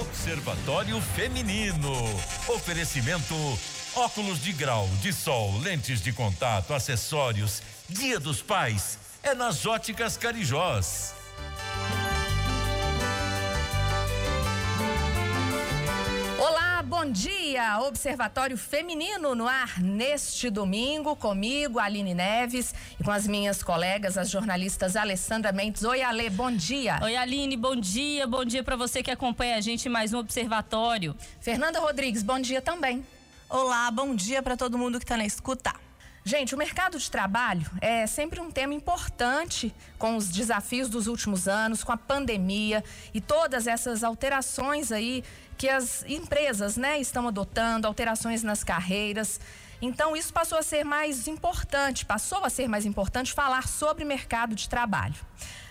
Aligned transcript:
Observatório 0.00 0.98
Feminino. 1.14 1.92
Oferecimento 2.48 3.34
óculos 3.94 4.42
de 4.42 4.52
grau, 4.52 4.88
de 5.02 5.12
sol, 5.12 5.58
lentes 5.58 6.00
de 6.00 6.10
contato, 6.10 6.72
acessórios. 6.72 7.62
Dia 7.88 8.18
dos 8.18 8.40
Pais 8.40 8.98
é 9.22 9.34
nas 9.34 9.66
óticas 9.66 10.16
Carijós. 10.16 11.19
Bom 16.90 17.06
dia! 17.06 17.78
Observatório 17.82 18.58
Feminino 18.58 19.32
no 19.36 19.46
ar 19.46 19.80
neste 19.80 20.50
domingo, 20.50 21.14
comigo, 21.14 21.78
Aline 21.78 22.14
Neves, 22.14 22.74
e 22.98 23.04
com 23.04 23.12
as 23.12 23.28
minhas 23.28 23.62
colegas, 23.62 24.18
as 24.18 24.28
jornalistas 24.28 24.96
Alessandra 24.96 25.52
Mendes. 25.52 25.84
Oi, 25.84 26.02
Ale, 26.02 26.28
bom 26.28 26.50
dia. 26.50 26.98
Oi, 27.00 27.14
Aline, 27.14 27.56
bom 27.56 27.76
dia. 27.76 28.26
Bom 28.26 28.44
dia 28.44 28.64
para 28.64 28.74
você 28.74 29.04
que 29.04 29.10
acompanha 29.10 29.54
a 29.54 29.60
gente 29.60 29.86
em 29.86 29.88
mais 29.88 30.12
um 30.12 30.18
Observatório. 30.18 31.14
Fernanda 31.40 31.78
Rodrigues, 31.78 32.24
bom 32.24 32.40
dia 32.40 32.60
também. 32.60 33.06
Olá, 33.48 33.88
bom 33.92 34.12
dia 34.12 34.42
para 34.42 34.56
todo 34.56 34.76
mundo 34.76 34.98
que 34.98 35.04
está 35.04 35.16
na 35.16 35.24
escuta. 35.24 35.72
Gente, 36.22 36.54
o 36.54 36.58
mercado 36.58 36.98
de 36.98 37.10
trabalho 37.10 37.64
é 37.80 38.06
sempre 38.06 38.40
um 38.40 38.50
tema 38.50 38.74
importante 38.74 39.74
com 39.98 40.16
os 40.16 40.28
desafios 40.28 40.88
dos 40.88 41.06
últimos 41.06 41.48
anos, 41.48 41.82
com 41.82 41.92
a 41.92 41.96
pandemia 41.96 42.84
e 43.14 43.20
todas 43.20 43.66
essas 43.66 44.04
alterações 44.04 44.92
aí 44.92 45.24
que 45.56 45.68
as 45.68 46.04
empresas, 46.06 46.76
né, 46.76 47.00
estão 47.00 47.26
adotando, 47.26 47.86
alterações 47.86 48.42
nas 48.42 48.62
carreiras. 48.62 49.40
Então, 49.82 50.14
isso 50.16 50.32
passou 50.32 50.58
a 50.58 50.62
ser 50.62 50.84
mais 50.84 51.26
importante, 51.26 52.04
passou 52.04 52.44
a 52.44 52.50
ser 52.50 52.68
mais 52.68 52.84
importante 52.84 53.32
falar 53.32 53.66
sobre 53.66 54.04
mercado 54.04 54.54
de 54.54 54.68
trabalho. 54.68 55.14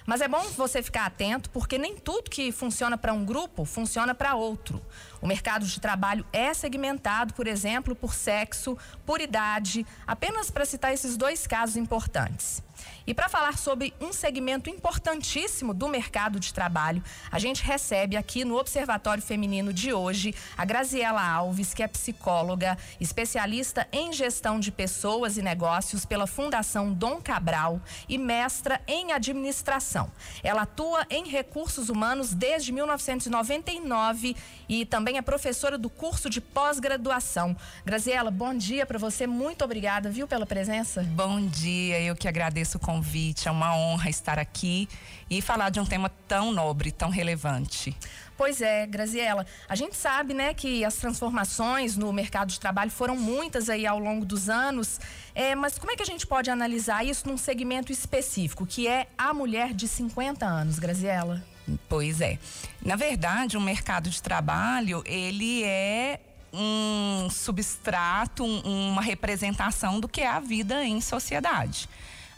Mas 0.09 0.21
é 0.21 0.27
bom 0.27 0.41
você 0.57 0.81
ficar 0.81 1.05
atento, 1.05 1.51
porque 1.51 1.77
nem 1.77 1.95
tudo 1.95 2.31
que 2.31 2.51
funciona 2.51 2.97
para 2.97 3.13
um 3.13 3.23
grupo 3.23 3.63
funciona 3.63 4.15
para 4.15 4.33
outro. 4.33 4.81
O 5.21 5.27
mercado 5.27 5.67
de 5.67 5.79
trabalho 5.79 6.25
é 6.33 6.51
segmentado, 6.51 7.35
por 7.35 7.45
exemplo, 7.45 7.95
por 7.95 8.15
sexo, 8.15 8.75
por 9.05 9.21
idade, 9.21 9.85
apenas 10.07 10.49
para 10.49 10.65
citar 10.65 10.91
esses 10.91 11.15
dois 11.15 11.45
casos 11.45 11.77
importantes. 11.77 12.63
E 13.09 13.13
para 13.15 13.27
falar 13.27 13.57
sobre 13.57 13.91
um 13.99 14.13
segmento 14.13 14.69
importantíssimo 14.69 15.73
do 15.73 15.87
mercado 15.87 16.39
de 16.39 16.53
trabalho, 16.53 17.03
a 17.31 17.39
gente 17.39 17.63
recebe 17.63 18.15
aqui 18.15 18.45
no 18.45 18.55
Observatório 18.55 19.23
Feminino 19.23 19.73
de 19.73 19.91
hoje 19.91 20.35
a 20.55 20.63
Graziela 20.63 21.27
Alves, 21.27 21.73
que 21.73 21.81
é 21.81 21.87
psicóloga, 21.87 22.77
especialista 23.01 23.87
em 23.91 24.13
gestão 24.13 24.59
de 24.59 24.71
pessoas 24.71 25.37
e 25.37 25.41
negócios 25.41 26.05
pela 26.05 26.27
Fundação 26.27 26.93
Dom 26.93 27.19
Cabral 27.19 27.81
e 28.07 28.15
mestra 28.15 28.79
em 28.87 29.11
administração. 29.11 30.11
Ela 30.43 30.61
atua 30.61 31.03
em 31.09 31.27
recursos 31.27 31.89
humanos 31.89 32.31
desde 32.31 32.71
1999 32.71 34.35
e 34.69 34.85
também 34.85 35.17
é 35.17 35.21
professora 35.23 35.79
do 35.79 35.89
curso 35.89 36.29
de 36.29 36.39
pós-graduação. 36.39 37.57
Graziela, 37.83 38.29
bom 38.29 38.53
dia 38.53 38.85
para 38.85 38.99
você. 38.99 39.25
Muito 39.25 39.65
obrigada, 39.65 40.11
viu, 40.11 40.27
pela 40.27 40.45
presença. 40.45 41.01
Bom 41.01 41.43
dia, 41.47 41.99
eu 42.01 42.15
que 42.15 42.27
agradeço 42.27 42.77
o 42.77 42.79
convite. 42.79 42.98
É 43.45 43.51
uma 43.51 43.75
honra 43.75 44.09
estar 44.09 44.39
aqui 44.39 44.87
e 45.29 45.41
falar 45.41 45.69
de 45.69 45.79
um 45.79 45.85
tema 45.85 46.09
tão 46.27 46.51
nobre, 46.51 46.91
tão 46.91 47.09
relevante. 47.09 47.95
Pois 48.39 48.61
é, 48.61 48.87
Graziela. 48.87 49.45
A 49.67 49.75
gente 49.75 49.97
sabe, 49.97 50.33
né, 50.33 50.53
que 50.53 50.85
as 50.85 50.95
transformações 50.95 51.97
no 51.97 52.11
mercado 52.13 52.49
de 52.49 52.59
trabalho 52.59 52.89
foram 52.89 53.17
muitas 53.17 53.69
aí 53.69 53.85
ao 53.85 53.99
longo 53.99 54.25
dos 54.25 54.49
anos. 54.49 54.97
É, 55.35 55.55
mas 55.55 55.77
como 55.77 55.91
é 55.91 55.95
que 55.97 56.01
a 56.01 56.05
gente 56.05 56.25
pode 56.25 56.49
analisar 56.49 57.05
isso 57.05 57.27
num 57.27 57.37
segmento 57.37 57.91
específico, 57.91 58.65
que 58.65 58.87
é 58.87 59.07
a 59.17 59.33
mulher 59.33 59.73
de 59.73 59.89
50 59.89 60.45
anos, 60.45 60.79
Graziela? 60.79 61.43
Pois 61.89 62.21
é. 62.21 62.39
Na 62.81 62.95
verdade, 62.95 63.57
o 63.57 63.61
mercado 63.61 64.09
de 64.09 64.21
trabalho, 64.23 65.03
ele 65.05 65.63
é 65.65 66.21
um 66.53 67.29
substrato, 67.29 68.43
um, 68.43 68.89
uma 68.91 69.01
representação 69.01 69.99
do 69.99 70.07
que 70.07 70.21
é 70.21 70.27
a 70.27 70.39
vida 70.39 70.83
em 70.83 71.01
sociedade 71.01 71.89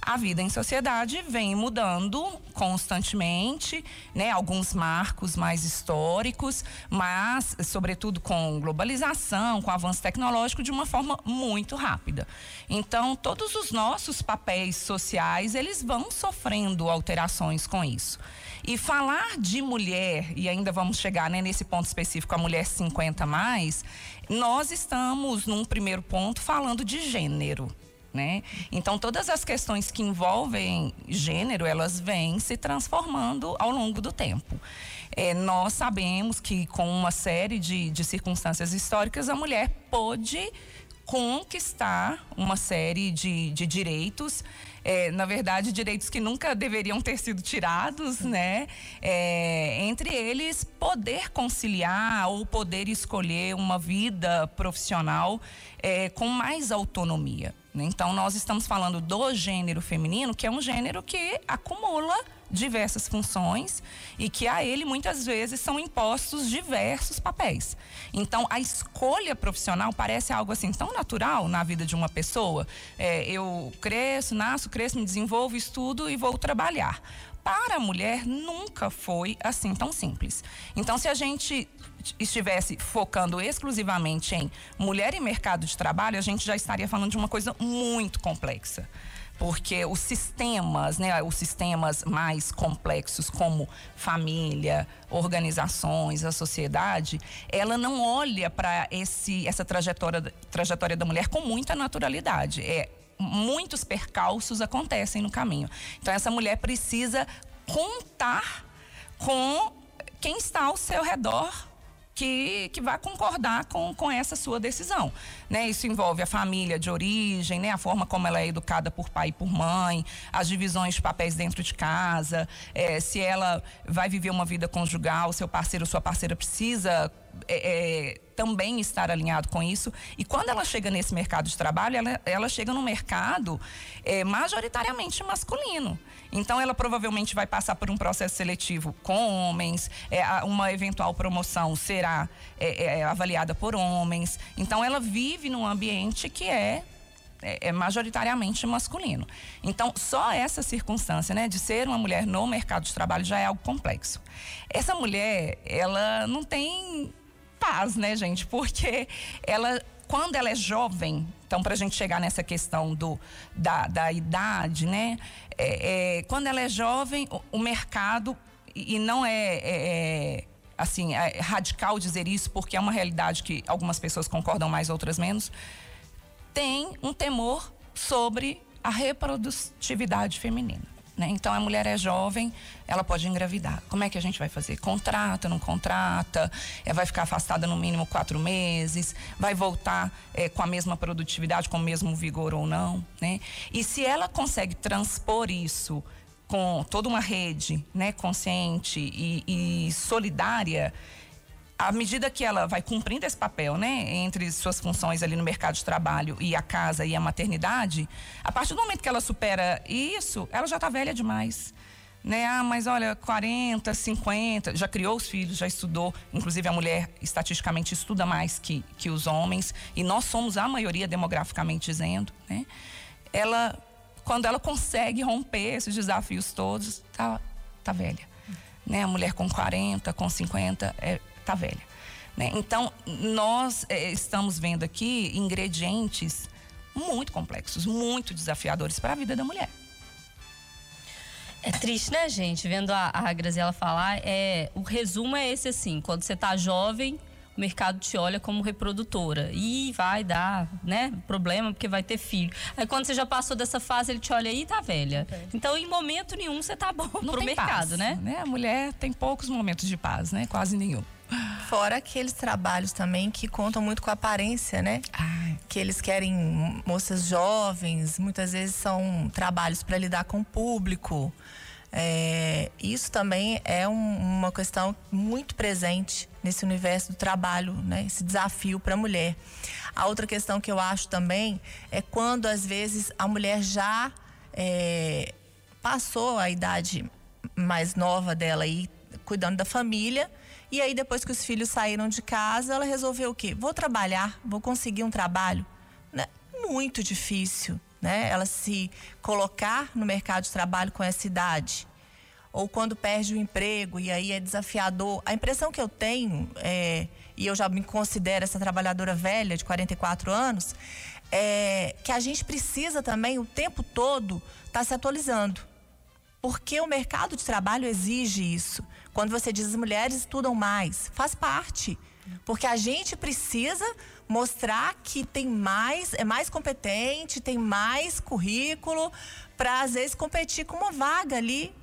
a 0.02 0.18
vida 0.18 0.42
em 0.42 0.50
sociedade 0.50 1.24
vem 1.28 1.56
mudando 1.56 2.24
constantemente, 2.54 3.86
né? 4.16 4.32
Alguns 4.32 4.74
marcos 4.74 5.36
mais 5.36 5.64
históricos, 5.64 6.66
mas 6.90 7.56
sobretudo 7.64 8.20
com 8.20 8.60
globalização, 8.60 9.62
com 9.62 9.70
avanço 9.70 10.02
tecnológico 10.02 10.64
de 10.64 10.72
uma 10.72 10.86
forma 10.86 11.20
muito 11.24 11.76
rápida. 11.76 12.28
Então, 12.68 13.16
todos 13.16 13.54
os 13.56 13.72
nossos 13.72 14.22
papéis 14.22 14.76
sociais, 14.76 15.54
eles 15.54 15.84
vão 15.84 16.10
sofrendo 16.10 16.90
alterações 16.90 17.68
com 17.68 17.84
isso. 17.84 18.20
E 18.66 18.78
falar 18.78 19.38
de 19.38 19.62
mulher, 19.62 20.34
e 20.36 20.50
ainda 20.50 20.72
vamos 20.72 20.98
chegar 20.98 21.30
né, 21.30 21.42
nesse 21.42 21.64
ponto 21.64 21.86
específico, 21.86 22.34
a 22.34 22.38
mulher 22.38 22.66
50 22.66 23.26
mais, 23.26 23.86
nós 24.28 24.72
estamos, 24.72 25.46
num 25.46 25.64
primeiro 25.64 26.02
ponto, 26.02 26.42
falando 26.42 26.84
de 26.84 27.08
gênero 27.10 27.72
né? 28.14 28.44
Então 28.72 28.98
todas 28.98 29.30
as 29.30 29.46
questões 29.46 29.92
que 29.92 30.02
envolvem 30.02 30.94
gênero, 31.08 31.66
elas 31.66 32.00
vêm 32.00 32.40
se 32.40 32.58
transformando 32.58 33.56
ao 33.60 33.72
longo 33.72 34.02
do 34.02 34.12
tempo. 34.12 34.60
É, 35.16 35.34
nós 35.34 35.74
sabemos 35.74 36.40
que 36.40 36.66
com 36.68 36.90
uma 36.90 37.12
série 37.12 37.60
de, 37.60 37.90
de 37.90 38.04
circunstâncias 38.04 38.74
históricas 38.74 39.28
a 39.28 39.36
mulher 39.36 39.70
pôde 39.90 40.52
conquistar 41.06 42.26
uma 42.38 42.56
série 42.56 43.12
de, 43.12 43.52
de 43.52 43.68
direitos, 43.68 44.46
é, 44.82 45.12
na 45.12 45.26
verdade, 45.26 45.74
direitos 45.74 46.10
que 46.10 46.22
nunca 46.22 46.56
deveriam 46.56 47.02
ter 47.02 47.18
sido 47.18 47.42
tirados, 47.42 48.22
né? 48.22 48.68
É, 49.02 49.84
entre 49.84 50.16
eles, 50.16 50.64
poder 50.64 51.30
conciliar 51.32 52.30
ou 52.30 52.46
poder 52.46 52.88
escolher 52.88 53.56
uma 53.56 53.78
vida 53.78 54.48
profissional 54.56 55.42
é, 55.84 56.08
com 56.10 56.28
mais 56.28 56.72
autonomia. 56.72 57.54
Então, 57.74 58.12
nós 58.12 58.36
estamos 58.36 58.68
falando 58.68 59.00
do 59.00 59.34
gênero 59.34 59.82
feminino, 59.82 60.36
que 60.36 60.46
é 60.46 60.52
um 60.52 60.62
gênero 60.62 61.02
que 61.02 61.40
acumula 61.48 62.16
diversas 62.52 63.08
funções 63.08 63.82
e 64.20 64.30
que 64.30 64.46
a 64.46 64.62
ele 64.62 64.84
muitas 64.84 65.26
vezes 65.26 65.60
são 65.62 65.80
impostos 65.80 66.50
diversos 66.50 67.18
papéis. 67.18 67.78
Então, 68.14 68.46
a 68.50 68.60
escolha 68.60 69.34
profissional 69.36 69.94
parece 69.94 70.34
algo 70.34 70.52
assim 70.52 70.72
tão 70.74 70.94
natural 70.94 71.48
na 71.48 71.64
vida 71.64 71.86
de 71.86 71.96
uma 71.96 72.10
pessoa. 72.10 72.68
É, 73.00 73.24
eu 73.24 73.72
cresço, 73.80 74.36
nasço, 74.36 74.70
cresço, 74.70 75.00
me 75.00 75.06
desenvolvo, 75.06 75.56
estudo 75.56 76.10
e 76.10 76.18
vou 76.18 76.38
trabalhar 76.38 77.02
para 77.44 77.76
a 77.76 77.80
mulher 77.80 78.26
nunca 78.26 78.90
foi 78.90 79.38
assim 79.44 79.74
tão 79.74 79.92
simples. 79.92 80.44
Então, 80.76 80.98
se 80.98 81.08
a 81.08 81.14
gente 81.14 81.68
estivesse 82.20 82.78
focando 82.78 83.40
exclusivamente 83.40 84.36
em 84.36 84.52
mulher 84.78 85.14
e 85.14 85.20
mercado 85.20 85.66
de 85.66 85.78
trabalho, 85.78 86.18
a 86.18 86.22
gente 86.22 86.46
já 86.46 86.56
estaria 86.56 86.88
falando 86.88 87.12
de 87.12 87.18
uma 87.18 87.28
coisa 87.28 87.56
muito 87.60 88.20
complexa. 88.20 88.88
Porque 89.38 89.84
os 89.86 90.00
sistemas, 90.00 91.00
né, 91.00 91.22
os 91.24 91.36
sistemas 91.36 92.04
mais 92.04 92.52
complexos, 92.52 93.28
como 93.28 93.68
família, 93.96 94.88
organizações, 95.10 96.24
a 96.24 96.32
sociedade, 96.32 97.20
ela 97.50 97.76
não 97.76 98.04
olha 98.04 98.52
para 98.52 98.88
essa 98.92 99.66
trajetória, 99.66 100.22
trajetória 100.52 100.96
da 100.96 101.06
mulher 101.06 101.28
com 101.28 101.42
muita 101.42 101.76
naturalidade. 101.76 102.62
É 102.62 102.90
muitos 103.22 103.84
percalços 103.84 104.62
acontecem 104.62 105.22
no 105.22 105.30
caminho. 105.30 105.70
Então 106.00 106.14
essa 106.14 106.32
mulher 106.32 106.58
precisa 106.58 107.28
contar 107.66 108.66
com 109.18 109.72
quem 110.20 110.38
está 110.38 110.66
ao 110.66 110.78
seu 110.78 111.04
redor 111.04 111.72
que, 112.14 112.70
que 112.70 112.82
vai 112.82 112.98
concordar 112.98 113.66
com, 113.66 113.96
com 113.96 114.12
essa 114.12 114.36
sua 114.36 114.60
decisão. 114.60 115.12
Né? 115.50 115.70
Isso 115.70 115.88
envolve 115.88 116.22
a 116.22 116.26
família 116.26 116.78
de 116.78 116.90
origem, 116.90 117.60
né? 117.60 117.72
a 117.72 117.78
forma 117.78 118.06
como 118.06 118.28
ela 118.28 118.40
é 118.40 118.48
educada 118.48 118.92
por 118.92 119.10
pai 119.10 119.30
e 119.30 119.32
por 119.32 119.48
mãe, 119.48 120.06
as 120.32 120.48
divisões 120.48 120.96
de 120.96 121.02
papéis 121.02 121.34
dentro 121.34 121.64
de 121.64 121.74
casa, 121.74 122.48
é, 122.76 123.00
se 123.00 123.20
ela 123.20 123.64
vai 123.88 124.08
viver 124.10 124.30
uma 124.30 124.46
vida 124.46 124.68
conjugal, 124.68 125.34
seu 125.34 125.48
parceiro 125.48 125.84
ou 125.84 125.88
sua 125.88 126.02
parceira 126.02 126.36
precisa 126.36 127.12
é, 127.48 128.10
é, 128.10 128.22
também 128.36 128.80
estar 128.80 129.12
alinhado 129.12 129.50
com 129.50 129.62
isso. 129.62 129.92
E 130.18 130.26
quando 130.26 130.50
ela 130.50 130.64
chega 130.66 130.90
nesse 130.90 131.14
mercado 131.14 131.50
de 131.50 131.58
trabalho, 131.58 131.98
ela, 131.98 132.22
ela 132.26 132.50
chega 132.50 132.74
num 132.74 132.82
mercado 132.82 133.60
é, 134.04 134.24
majoritariamente 134.24 135.24
masculino. 135.24 136.00
Então, 136.32 136.60
ela 136.60 136.74
provavelmente 136.74 137.36
vai 137.36 137.46
passar 137.46 137.76
por 137.76 137.92
um 137.92 137.98
processo 137.98 138.36
seletivo 138.36 138.94
com 139.04 139.28
homens, 139.28 139.92
é, 140.10 140.24
uma 140.44 140.72
eventual 140.72 141.14
promoção 141.14 141.76
será 141.76 142.30
é, 142.58 143.04
avaliada 143.04 143.54
por 143.54 143.76
homens. 143.76 144.40
Então, 144.58 144.84
ela 144.84 145.00
vive 145.00 145.50
num 145.50 145.66
ambiente 145.66 146.30
que 146.30 146.46
é 146.46 146.84
é, 147.42 147.70
é, 147.70 147.72
majoritariamente 147.72 148.68
masculino. 148.68 149.28
Então, 149.64 149.92
só 149.98 150.32
essa 150.32 150.62
circunstância, 150.62 151.34
né, 151.34 151.48
de 151.48 151.58
ser 151.58 151.88
uma 151.88 151.98
mulher 151.98 152.26
no 152.28 152.46
mercado 152.46 152.84
de 152.84 152.94
trabalho 152.94 153.26
já 153.26 153.40
é 153.40 153.46
algo 153.46 153.60
complexo. 153.64 154.22
Essa 154.70 154.94
mulher, 154.94 155.58
ela 155.66 156.28
não 156.28 156.44
tem 156.44 157.12
paz, 157.62 157.96
né, 157.96 158.16
gente? 158.16 158.48
Porque 158.48 159.08
ela, 159.44 159.80
quando 160.08 160.36
ela 160.36 160.50
é 160.50 160.56
jovem, 160.56 161.28
então, 161.46 161.62
para 161.62 161.74
a 161.74 161.78
gente 161.78 161.96
chegar 161.96 162.20
nessa 162.20 162.42
questão 162.42 162.96
do, 162.96 163.20
da, 163.56 163.88
da 163.88 164.12
idade, 164.12 164.88
né? 164.88 165.18
É, 165.58 166.18
é, 166.18 166.24
quando 166.24 166.48
ela 166.48 166.60
é 166.60 166.68
jovem, 166.68 167.28
o, 167.30 167.58
o 167.58 167.60
mercado, 167.60 168.36
e 168.76 168.98
não 168.98 169.24
é, 169.26 169.56
é, 169.56 169.62
é 169.64 170.44
assim, 170.78 171.14
é 171.14 171.40
radical 171.40 172.00
dizer 172.00 172.28
isso, 172.28 172.50
porque 172.50 172.76
é 172.76 172.80
uma 172.80 172.92
realidade 172.92 173.44
que 173.44 173.64
algumas 173.68 174.00
pessoas 174.00 174.28
concordam 174.28 174.68
mais, 174.68 174.90
outras 174.90 175.20
menos, 175.20 175.52
tem 176.54 176.92
um 177.04 177.14
temor 177.14 177.72
sobre 177.94 178.62
a 178.84 178.90
reprodutividade 178.90 180.40
feminina. 180.40 180.92
Né? 181.22 181.30
Então 181.30 181.54
a 181.54 181.60
mulher 181.60 181.86
é 181.86 181.96
jovem, 181.96 182.52
ela 182.88 183.04
pode 183.04 183.28
engravidar. 183.28 183.84
Como 183.88 184.04
é 184.04 184.10
que 184.10 184.18
a 184.18 184.22
gente 184.22 184.40
vai 184.40 184.50
fazer? 184.50 184.78
Contrata, 184.78 185.48
não 185.48 185.60
contrata? 185.60 186.52
É, 186.84 186.92
vai 186.94 187.06
ficar 187.06 187.22
afastada 187.22 187.68
no 187.68 187.78
mínimo 187.78 188.08
quatro 188.08 188.40
meses? 188.40 189.14
Vai 189.40 189.54
voltar 189.54 190.12
é, 190.34 190.50
com 190.50 190.64
a 190.64 190.66
mesma 190.66 190.98
produtividade, 190.98 191.70
com 191.70 191.78
o 191.78 191.80
mesmo 191.80 192.16
vigor 192.16 192.56
ou 192.56 192.66
não? 192.66 193.06
Né? 193.22 193.40
E 193.72 193.84
se 193.84 194.04
ela 194.04 194.28
consegue 194.28 194.74
transpor 194.74 195.52
isso 195.52 196.04
com 196.48 196.84
toda 196.90 197.08
uma 197.08 197.20
rede 197.20 197.86
né, 197.94 198.12
consciente 198.12 199.00
e, 199.00 199.86
e 199.88 199.92
solidária, 199.92 200.92
à 201.82 201.92
medida 201.92 202.30
que 202.30 202.46
ela 202.46 202.68
vai 202.68 202.80
cumprindo 202.80 203.26
esse 203.26 203.36
papel, 203.36 203.76
né, 203.76 204.14
entre 204.18 204.52
suas 204.52 204.80
funções 204.80 205.24
ali 205.24 205.36
no 205.36 205.44
mercado 205.44 205.74
de 205.74 205.84
trabalho 205.84 206.38
e 206.40 206.56
a 206.56 206.62
casa 206.62 207.04
e 207.04 207.16
a 207.16 207.20
maternidade, 207.20 208.08
a 208.44 208.52
partir 208.52 208.76
do 208.76 208.82
momento 208.82 209.02
que 209.02 209.10
ela 209.10 209.20
supera 209.20 209.82
isso, 209.90 210.48
ela 210.52 210.68
já 210.68 210.76
está 210.76 210.90
velha 210.90 211.12
demais. 211.12 211.74
Né? 212.24 212.46
Ah, 212.46 212.64
mas 212.64 212.86
olha, 212.86 213.16
40, 213.16 213.96
50, 213.96 214.76
já 214.76 214.88
criou 214.88 215.18
os 215.18 215.28
filhos, 215.28 215.58
já 215.58 215.66
estudou. 215.66 216.14
Inclusive, 216.32 216.68
a 216.68 216.72
mulher, 216.72 217.10
estatisticamente, 217.20 217.96
estuda 217.96 218.28
mais 218.28 218.60
que, 218.60 218.86
que 218.96 219.10
os 219.10 219.26
homens. 219.26 219.74
E 219.96 220.04
nós 220.04 220.26
somos 220.26 220.58
a 220.58 220.68
maioria, 220.68 221.08
demograficamente 221.08 221.88
dizendo. 221.88 222.32
Né? 222.48 222.64
Ela, 223.34 223.76
quando 224.24 224.46
ela 224.46 224.60
consegue 224.60 225.24
romper 225.24 225.78
esses 225.78 225.96
desafios 225.96 226.52
todos, 226.54 227.02
tá, 227.18 227.42
tá 227.84 227.92
velha. 227.92 228.30
Né? 228.86 229.02
A 229.02 229.08
mulher 229.08 229.34
com 229.34 229.50
40, 229.50 230.14
com 230.14 230.30
50, 230.30 230.96
é, 231.00 231.20
tá 231.52 231.56
velha. 231.56 231.92
Né? 232.36 232.52
Então, 232.56 232.92
nós 233.06 233.86
é, 233.90 234.12
estamos 234.12 234.58
vendo 234.58 234.84
aqui 234.84 235.32
ingredientes 235.36 236.50
muito 236.96 237.32
complexos, 237.32 237.86
muito 237.86 238.34
desafiadores 238.34 239.00
para 239.00 239.14
a 239.14 239.16
vida 239.16 239.36
da 239.36 239.44
mulher. 239.44 239.70
É 241.64 241.72
triste, 241.72 242.12
né, 242.12 242.28
gente? 242.28 242.68
Vendo 242.68 242.92
a, 242.92 243.12
a 243.14 243.34
Graziela 243.34 243.72
falar, 243.72 244.20
é, 244.24 244.72
o 244.74 244.82
resumo 244.82 245.36
é 245.36 245.48
esse 245.48 245.68
assim: 245.68 246.02
quando 246.02 246.24
você 246.24 246.36
tá 246.36 246.58
jovem, 246.58 247.20
o 247.56 247.62
mercado 247.62 248.00
te 248.00 248.18
olha 248.18 248.40
como 248.40 248.64
reprodutora. 248.64 249.52
E 249.54 249.92
vai 249.92 250.24
dar, 250.24 250.68
né, 250.84 251.14
problema, 251.28 251.72
porque 251.72 251.88
vai 251.88 252.02
ter 252.02 252.18
filho. 252.18 252.52
Aí 252.76 252.88
quando 252.88 253.06
você 253.06 253.14
já 253.14 253.28
passou 253.28 253.56
dessa 253.56 253.80
fase, 253.80 254.12
ele 254.12 254.20
te 254.20 254.34
olha 254.34 254.50
aí 254.50 254.62
e 254.62 254.66
tá 254.66 254.82
velha. 254.82 255.28
Okay. 255.30 255.48
Então, 255.54 255.78
em 255.78 255.88
momento 255.88 256.36
nenhum, 256.36 256.62
você 256.62 256.76
tá 256.76 256.92
bom 256.92 257.10
Não 257.22 257.34
pro 257.34 257.44
mercado, 257.44 257.68
paz, 257.68 257.90
né? 257.92 258.18
né? 258.22 258.40
A 258.42 258.46
mulher 258.46 258.92
tem 258.94 259.14
poucos 259.14 259.48
momentos 259.48 259.88
de 259.88 259.98
paz, 259.98 260.32
né? 260.32 260.48
Quase 260.48 260.76
nenhum. 260.76 261.04
Fora 261.70 261.98
aqueles 261.98 262.34
trabalhos 262.34 262.92
também 262.92 263.32
que 263.32 263.48
contam 263.48 263.82
muito 263.82 264.02
com 264.02 264.10
a 264.10 264.14
aparência, 264.14 264.82
né? 264.82 265.02
Ai. 265.14 265.58
Que 265.70 265.80
eles 265.80 266.02
querem 266.02 266.82
moças 266.86 267.26
jovens, 267.26 268.20
muitas 268.20 268.52
vezes 268.52 268.76
são 268.76 269.32
trabalhos 269.34 269.82
para 269.82 269.98
lidar 269.98 270.26
com 270.26 270.42
o 270.42 270.44
público. 270.44 271.34
É, 271.94 272.72
isso 272.82 273.12
também 273.12 273.62
é 273.64 273.88
um, 273.88 274.18
uma 274.40 274.52
questão 274.52 274.96
muito 275.12 275.56
presente 275.56 276.28
nesse 276.44 276.64
universo 276.66 277.12
do 277.12 277.16
trabalho, 277.16 277.74
né? 277.74 278.06
Esse 278.06 278.24
desafio 278.24 278.80
para 278.80 278.94
a 278.94 278.98
mulher. 278.98 279.36
A 279.96 280.08
outra 280.08 280.26
questão 280.26 280.60
que 280.60 280.72
eu 280.72 280.80
acho 280.80 281.08
também 281.08 281.60
é 281.92 282.02
quando 282.02 282.46
às 282.48 282.66
vezes 282.66 283.12
a 283.18 283.28
mulher 283.28 283.62
já 283.62 284.12
é, 284.54 285.34
passou 285.82 286.38
a 286.38 286.50
idade 286.50 287.10
mais 287.56 287.96
nova 287.96 288.36
dela 288.36 288.64
aí, 288.64 288.90
cuidando 289.26 289.58
da 289.58 289.66
família 289.66 290.30
e 290.72 290.82
aí, 290.82 290.94
depois 290.94 291.26
que 291.26 291.32
os 291.32 291.44
filhos 291.44 291.70
saíram 291.70 292.08
de 292.08 292.22
casa, 292.22 292.74
ela 292.74 292.86
resolveu 292.86 293.32
o 293.32 293.36
quê? 293.36 293.54
Vou 293.54 293.74
trabalhar, 293.74 294.40
vou 294.46 294.62
conseguir 294.62 295.04
um 295.04 295.12
trabalho. 295.12 295.66
Né? 296.14 296.26
Muito 296.66 297.04
difícil, 297.04 297.78
né? 298.02 298.30
Ela 298.30 298.46
se 298.46 298.90
colocar 299.22 299.90
no 299.94 300.06
mercado 300.06 300.46
de 300.46 300.52
trabalho 300.52 300.90
com 300.92 301.04
essa 301.04 301.28
idade. 301.28 301.86
Ou 302.54 302.70
quando 302.70 302.96
perde 302.96 303.34
o 303.34 303.38
emprego 303.38 304.00
e 304.00 304.10
aí 304.10 304.32
é 304.32 304.40
desafiador. 304.40 305.22
A 305.26 305.34
impressão 305.34 305.74
que 305.74 305.82
eu 305.82 305.90
tenho, 305.90 306.50
é, 306.56 307.08
e 307.36 307.48
eu 307.48 307.56
já 307.56 307.68
me 307.68 307.84
considero 307.84 308.46
essa 308.46 308.58
trabalhadora 308.58 309.14
velha 309.14 309.58
de 309.58 309.66
44 309.66 310.32
anos, 310.32 310.74
é 311.30 311.96
que 312.02 312.14
a 312.14 312.20
gente 312.22 312.46
precisa 312.46 313.04
também 313.04 313.40
o 313.40 313.46
tempo 313.46 313.84
todo 313.84 314.42
estar 314.66 314.80
tá 314.80 314.84
se 314.86 314.94
atualizando. 314.94 315.62
Porque 316.42 316.80
o 316.80 316.88
mercado 316.88 317.36
de 317.36 317.44
trabalho 317.44 317.86
exige 317.86 318.42
isso. 318.42 318.84
Quando 319.14 319.30
você 319.30 319.52
diz 319.52 319.68
as 319.68 319.76
mulheres 319.76 320.16
estudam 320.16 320.56
mais, 320.56 321.12
faz 321.14 321.36
parte. 321.36 321.98
Porque 322.46 322.66
a 322.66 322.76
gente 322.76 323.16
precisa 323.16 323.86
mostrar 324.28 324.96
que 325.04 325.26
tem 325.26 325.48
mais, 325.48 326.14
é 326.14 326.24
mais 326.24 326.50
competente, 326.50 327.42
tem 327.42 327.58
mais 327.58 328.20
currículo 328.20 329.12
para 329.58 329.82
às 329.82 329.94
vezes 329.94 330.16
competir 330.16 330.66
com 330.66 330.78
uma 330.78 330.92
vaga 330.92 331.38
ali 331.38 331.74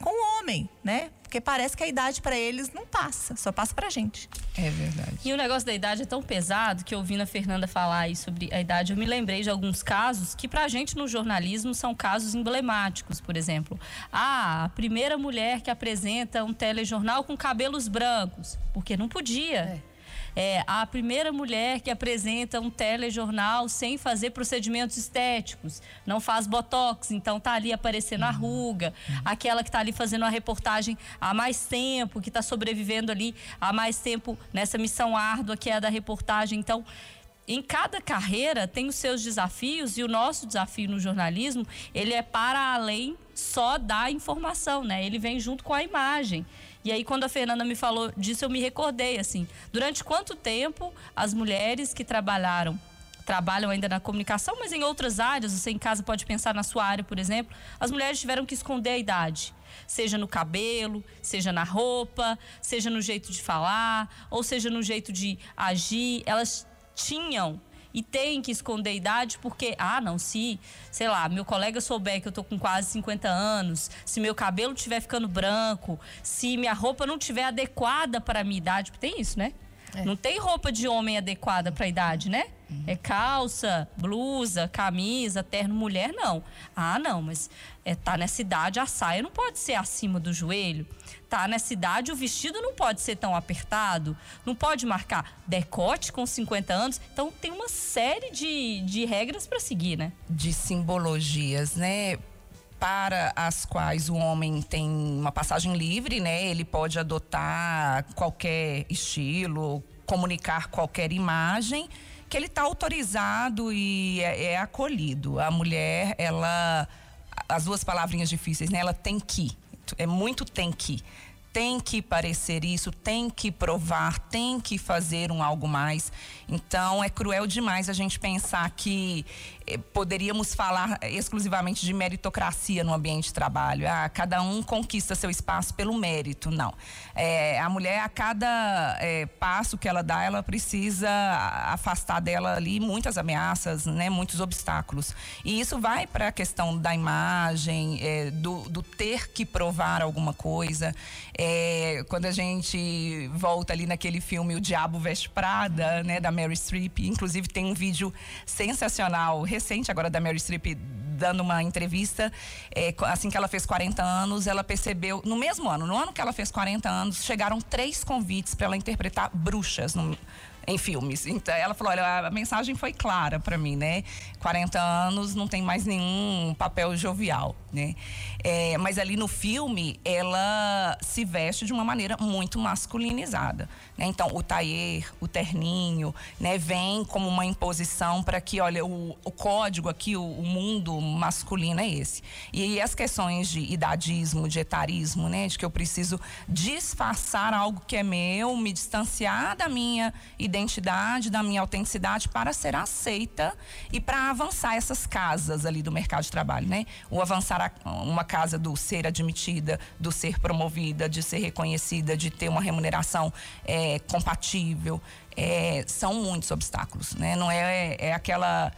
com 0.00 0.10
o 0.10 0.38
homem, 0.38 0.68
né? 0.84 1.10
Porque 1.28 1.42
parece 1.42 1.76
que 1.76 1.84
a 1.84 1.86
idade 1.86 2.22
para 2.22 2.34
eles 2.34 2.72
não 2.72 2.86
passa, 2.86 3.36
só 3.36 3.52
passa 3.52 3.74
pra 3.74 3.90
gente. 3.90 4.30
É 4.56 4.70
verdade. 4.70 5.18
E 5.22 5.30
o 5.30 5.36
negócio 5.36 5.66
da 5.66 5.74
idade 5.74 6.00
é 6.00 6.06
tão 6.06 6.22
pesado 6.22 6.82
que 6.82 6.96
ouvindo 6.96 7.20
a 7.20 7.26
Fernanda 7.26 7.68
falar 7.68 7.98
aí 7.98 8.16
sobre 8.16 8.48
a 8.50 8.58
idade, 8.58 8.94
eu 8.94 8.96
me 8.96 9.04
lembrei 9.04 9.42
de 9.42 9.50
alguns 9.50 9.82
casos 9.82 10.34
que 10.34 10.48
pra 10.48 10.66
gente 10.68 10.96
no 10.96 11.06
jornalismo 11.06 11.74
são 11.74 11.94
casos 11.94 12.34
emblemáticos, 12.34 13.20
por 13.20 13.36
exemplo. 13.36 13.78
Ah, 14.10 14.64
a 14.64 14.68
primeira 14.70 15.18
mulher 15.18 15.60
que 15.60 15.70
apresenta 15.70 16.42
um 16.42 16.54
telejornal 16.54 17.22
com 17.22 17.36
cabelos 17.36 17.88
brancos, 17.88 18.58
porque 18.72 18.96
não 18.96 19.06
podia. 19.06 19.58
É 19.58 19.87
é, 20.34 20.62
a 20.66 20.86
primeira 20.86 21.32
mulher 21.32 21.80
que 21.80 21.90
apresenta 21.90 22.60
um 22.60 22.70
telejornal 22.70 23.68
sem 23.68 23.98
fazer 23.98 24.30
procedimentos 24.30 24.96
estéticos, 24.96 25.82
não 26.06 26.20
faz 26.20 26.46
botox, 26.46 27.10
então 27.10 27.40
tá 27.40 27.52
ali 27.52 27.72
aparecendo 27.72 28.22
uhum. 28.22 28.28
a 28.28 28.32
ruga, 28.32 28.94
uhum. 29.08 29.20
aquela 29.24 29.64
que 29.64 29.70
tá 29.70 29.78
ali 29.78 29.92
fazendo 29.92 30.24
a 30.24 30.28
reportagem 30.28 30.96
há 31.20 31.34
mais 31.34 31.66
tempo, 31.66 32.20
que 32.20 32.28
está 32.28 32.42
sobrevivendo 32.42 33.12
ali 33.12 33.34
há 33.60 33.72
mais 33.72 33.98
tempo 33.98 34.38
nessa 34.52 34.78
missão 34.78 35.16
árdua 35.16 35.56
que 35.56 35.70
é 35.70 35.74
a 35.74 35.80
da 35.80 35.88
reportagem. 35.88 36.58
Então, 36.58 36.84
em 37.48 37.62
cada 37.62 37.98
carreira 38.00 38.68
tem 38.68 38.88
os 38.88 38.94
seus 38.94 39.22
desafios 39.22 39.96
e 39.96 40.02
o 40.02 40.08
nosso 40.08 40.46
desafio 40.46 40.88
no 40.90 41.00
jornalismo, 41.00 41.66
ele 41.94 42.12
é 42.12 42.20
para 42.20 42.74
além 42.74 43.16
só 43.34 43.78
da 43.78 44.10
informação, 44.10 44.84
né? 44.84 45.04
Ele 45.04 45.18
vem 45.18 45.40
junto 45.40 45.64
com 45.64 45.72
a 45.72 45.82
imagem. 45.82 46.44
E 46.88 46.92
aí, 46.92 47.04
quando 47.04 47.24
a 47.24 47.28
Fernanda 47.28 47.66
me 47.66 47.74
falou 47.74 48.10
disso, 48.16 48.46
eu 48.46 48.48
me 48.48 48.58
recordei, 48.60 49.18
assim, 49.18 49.46
durante 49.70 50.02
quanto 50.02 50.34
tempo 50.34 50.90
as 51.14 51.34
mulheres 51.34 51.92
que 51.92 52.02
trabalharam 52.02 52.80
trabalham 53.26 53.70
ainda 53.70 53.90
na 53.90 54.00
comunicação, 54.00 54.56
mas 54.58 54.72
em 54.72 54.82
outras 54.82 55.20
áreas, 55.20 55.52
você 55.52 55.70
em 55.70 55.76
casa 55.76 56.02
pode 56.02 56.24
pensar 56.24 56.54
na 56.54 56.62
sua 56.62 56.82
área, 56.86 57.04
por 57.04 57.18
exemplo, 57.18 57.54
as 57.78 57.90
mulheres 57.90 58.18
tiveram 58.18 58.46
que 58.46 58.54
esconder 58.54 58.88
a 58.88 58.96
idade. 58.96 59.52
Seja 59.86 60.16
no 60.16 60.26
cabelo, 60.26 61.04
seja 61.20 61.52
na 61.52 61.62
roupa, 61.62 62.38
seja 62.62 62.88
no 62.88 63.02
jeito 63.02 63.30
de 63.30 63.42
falar, 63.42 64.08
ou 64.30 64.42
seja 64.42 64.70
no 64.70 64.82
jeito 64.82 65.12
de 65.12 65.38
agir. 65.54 66.22
Elas 66.24 66.66
tinham 66.94 67.60
e 67.98 68.02
tem 68.02 68.40
que 68.40 68.52
esconder 68.52 68.90
a 68.90 68.94
idade 68.94 69.38
porque, 69.38 69.74
ah, 69.76 70.00
não, 70.00 70.20
se, 70.20 70.60
sei 70.88 71.08
lá, 71.08 71.28
meu 71.28 71.44
colega 71.44 71.80
souber 71.80 72.22
que 72.22 72.28
eu 72.28 72.32
tô 72.32 72.44
com 72.44 72.56
quase 72.56 72.92
50 72.92 73.28
anos, 73.28 73.90
se 74.04 74.20
meu 74.20 74.36
cabelo 74.36 74.72
estiver 74.72 75.00
ficando 75.00 75.26
branco, 75.26 75.98
se 76.22 76.56
minha 76.56 76.72
roupa 76.74 77.04
não 77.04 77.16
estiver 77.16 77.42
adequada 77.42 78.20
para 78.20 78.38
a 78.38 78.44
minha 78.44 78.58
idade, 78.58 78.92
porque 78.92 79.10
tem 79.10 79.20
isso, 79.20 79.36
né? 79.36 79.52
É. 79.96 80.04
Não 80.04 80.14
tem 80.14 80.38
roupa 80.38 80.70
de 80.70 80.86
homem 80.86 81.18
adequada 81.18 81.72
para 81.72 81.86
a 81.86 81.88
idade, 81.88 82.30
né? 82.30 82.44
Uhum. 82.70 82.84
É 82.86 82.94
calça, 82.94 83.88
blusa, 83.96 84.68
camisa, 84.68 85.42
terno, 85.42 85.74
mulher, 85.74 86.12
não. 86.12 86.44
Ah, 86.76 87.00
não, 87.00 87.20
mas 87.20 87.50
é, 87.84 87.96
tá 87.96 88.16
nessa 88.16 88.40
idade, 88.40 88.78
a 88.78 88.86
saia 88.86 89.22
não 89.22 89.30
pode 89.30 89.58
ser 89.58 89.74
acima 89.74 90.20
do 90.20 90.32
joelho. 90.32 90.86
Tá 91.28 91.46
nessa 91.46 91.72
idade, 91.72 92.10
o 92.10 92.16
vestido 92.16 92.60
não 92.62 92.74
pode 92.74 93.02
ser 93.02 93.16
tão 93.16 93.34
apertado, 93.34 94.16
não 94.46 94.54
pode 94.54 94.86
marcar 94.86 95.38
decote 95.46 96.10
com 96.10 96.24
50 96.24 96.72
anos. 96.72 97.00
Então, 97.12 97.30
tem 97.30 97.52
uma 97.52 97.68
série 97.68 98.30
de, 98.30 98.80
de 98.80 99.04
regras 99.04 99.46
para 99.46 99.60
seguir, 99.60 99.98
né? 99.98 100.12
De 100.28 100.52
simbologias, 100.52 101.76
né? 101.76 102.16
para 102.78 103.32
as 103.34 103.64
quais 103.64 104.08
o 104.08 104.14
homem 104.14 104.62
tem 104.62 104.88
uma 104.88 105.32
passagem 105.32 105.74
livre, 105.74 106.20
né? 106.20 106.46
Ele 106.46 106.64
pode 106.64 106.98
adotar 106.98 108.04
qualquer 108.14 108.86
estilo, 108.88 109.82
comunicar 110.06 110.68
qualquer 110.68 111.12
imagem, 111.12 111.88
que 112.28 112.36
ele 112.36 112.46
está 112.46 112.62
autorizado 112.62 113.72
e 113.72 114.20
é, 114.20 114.52
é, 114.52 114.58
acolhido. 114.58 115.40
A 115.40 115.50
mulher, 115.50 116.14
ela, 116.18 116.86
as 117.48 117.64
duas 117.64 117.82
palavrinhas 117.82 118.28
difíceis, 118.28 118.70
né? 118.70 118.78
Ela 118.78 118.94
tem 118.94 119.18
que, 119.18 119.56
é 119.96 120.06
muito 120.06 120.44
tem 120.44 120.72
que 120.72 121.02
tem 121.52 121.80
que 121.80 122.00
parecer 122.02 122.64
isso, 122.64 122.92
tem 122.92 123.28
que 123.30 123.50
provar, 123.50 124.18
tem 124.18 124.60
que 124.60 124.78
fazer 124.78 125.32
um 125.32 125.42
algo 125.42 125.66
mais. 125.66 126.12
Então 126.48 127.02
é 127.02 127.08
cruel 127.08 127.46
demais 127.46 127.88
a 127.88 127.92
gente 127.92 128.20
pensar 128.20 128.70
que 128.70 129.24
poderíamos 129.92 130.54
falar 130.54 130.98
exclusivamente 131.02 131.84
de 131.84 131.92
meritocracia 131.92 132.82
no 132.82 132.94
ambiente 132.94 133.26
de 133.26 133.34
trabalho. 133.34 133.86
Ah, 133.88 134.08
cada 134.08 134.40
um 134.40 134.62
conquista 134.62 135.14
seu 135.14 135.28
espaço 135.28 135.74
pelo 135.74 135.94
mérito. 135.94 136.50
Não. 136.50 136.72
É, 137.14 137.60
a 137.60 137.68
mulher, 137.68 138.00
a 138.00 138.08
cada 138.08 138.96
é, 139.00 139.26
passo 139.26 139.76
que 139.76 139.88
ela 139.88 140.02
dá, 140.02 140.22
ela 140.22 140.42
precisa 140.42 141.10
afastar 141.66 142.20
dela 142.20 142.54
ali 142.54 142.80
muitas 142.80 143.18
ameaças, 143.18 143.86
né, 143.86 144.08
muitos 144.08 144.40
obstáculos. 144.40 145.14
E 145.44 145.60
isso 145.60 145.78
vai 145.80 146.06
para 146.06 146.28
a 146.28 146.32
questão 146.32 146.78
da 146.78 146.94
imagem, 146.94 147.98
é, 148.00 148.30
do, 148.30 148.62
do, 148.68 148.82
ter 148.82 149.32
que 149.32 149.44
provar 149.44 150.02
alguma 150.02 150.32
coisa. 150.32 150.94
Quando 152.08 152.26
a 152.26 152.32
gente 152.32 153.28
volta 153.34 153.72
ali 153.72 153.86
naquele 153.86 154.20
filme 154.20 154.56
O 154.56 154.60
Diabo 154.60 154.98
Veste 154.98 155.28
Prada, 155.28 156.02
né, 156.02 156.20
da 156.20 156.32
Mary 156.32 156.56
Streep, 156.56 156.98
inclusive 157.00 157.48
tem 157.48 157.64
um 157.64 157.74
vídeo 157.74 158.12
sensacional 158.44 159.42
recente 159.58 159.90
agora 159.90 160.08
da 160.08 160.20
Mary 160.20 160.38
Streep 160.38 160.76
dando 161.18 161.40
uma 161.40 161.60
entrevista, 161.64 162.32
é, 162.72 162.94
assim 163.00 163.28
que 163.28 163.36
ela 163.36 163.48
fez 163.48 163.66
40 163.66 164.00
anos, 164.00 164.46
ela 164.46 164.62
percebeu, 164.62 165.20
no 165.24 165.36
mesmo 165.36 165.68
ano, 165.68 165.84
no 165.84 165.96
ano 165.96 166.12
que 166.12 166.20
ela 166.20 166.32
fez 166.32 166.52
40 166.52 166.88
anos, 166.88 167.24
chegaram 167.24 167.60
três 167.60 168.04
convites 168.04 168.54
para 168.54 168.66
ela 168.66 168.76
interpretar 168.76 169.28
bruxas 169.34 169.96
no, 169.96 170.16
em 170.68 170.76
filmes. 170.76 171.26
Então 171.26 171.54
ela 171.54 171.74
falou: 171.74 171.92
olha, 171.92 172.26
a 172.26 172.30
mensagem 172.30 172.74
foi 172.74 172.92
clara 172.92 173.40
para 173.40 173.56
mim, 173.56 173.74
né? 173.74 174.04
40 174.38 174.80
anos 174.80 175.34
não 175.34 175.48
tem 175.48 175.62
mais 175.62 175.84
nenhum 175.84 176.54
papel 176.56 176.94
jovial, 176.96 177.56
né? 177.72 177.94
É, 178.44 178.76
mas 178.78 178.98
ali 178.98 179.16
no 179.16 179.26
filme 179.26 179.98
ela 180.04 180.96
se 181.00 181.24
veste 181.24 181.64
de 181.64 181.72
uma 181.72 181.84
maneira 181.84 182.16
muito 182.20 182.58
masculinizada. 182.58 183.68
Né? 183.96 184.06
Então 184.06 184.28
o 184.32 184.42
taier, 184.42 185.10
o 185.20 185.26
terninho, 185.26 186.14
né, 186.38 186.58
vem 186.58 187.04
como 187.04 187.26
uma 187.28 187.44
imposição 187.44 188.22
para 188.22 188.40
que, 188.40 188.60
olha, 188.60 188.84
o, 188.84 189.16
o 189.24 189.30
código 189.30 189.88
aqui, 189.88 190.16
o, 190.16 190.22
o, 190.22 190.44
mundo 190.44 191.00
masculino 191.00 191.80
é 191.80 191.88
esse. 191.88 192.22
E 192.52 192.80
as 192.80 192.94
questões 192.94 193.48
de 193.48 193.60
idadismo, 193.60 194.48
de 194.48 194.60
etarismo, 194.60 195.28
né, 195.28 195.48
de 195.48 195.58
que 195.58 195.64
eu 195.64 195.70
preciso 195.70 196.20
disfarçar 196.48 197.52
algo 197.54 197.82
que 197.86 197.96
é 197.96 198.02
meu, 198.02 198.56
me 198.56 198.72
distanciar 198.72 199.56
da 199.56 199.68
minha 199.68 200.12
identidade 200.38 200.57
identidade, 200.58 201.30
da 201.30 201.42
minha 201.42 201.60
autenticidade 201.60 202.28
para 202.28 202.52
ser 202.52 202.74
aceita 202.74 203.54
e 203.92 204.00
para 204.00 204.30
avançar 204.30 204.76
essas 204.76 205.06
casas 205.06 205.64
ali 205.64 205.82
do 205.82 205.92
mercado 205.92 206.22
de 206.22 206.30
trabalho, 206.30 206.66
né? 206.66 206.84
O 207.10 207.20
avançar 207.22 207.72
a, 207.84 207.90
uma 208.02 208.24
casa 208.24 208.58
do 208.58 208.76
ser 208.76 209.06
admitida, 209.06 209.78
do 209.98 210.10
ser 210.10 210.38
promovida, 210.38 211.08
de 211.08 211.22
ser 211.22 211.38
reconhecida, 211.38 212.16
de 212.16 212.30
ter 212.30 212.48
uma 212.48 212.60
remuneração 212.60 213.32
é, 213.64 213.98
compatível, 214.00 215.00
é, 215.36 215.84
são 215.86 216.14
muitos 216.14 216.50
obstáculos, 216.50 217.14
né? 217.14 217.36
Não 217.36 217.50
é, 217.50 217.96
é 217.98 218.12
aquela 218.12 218.72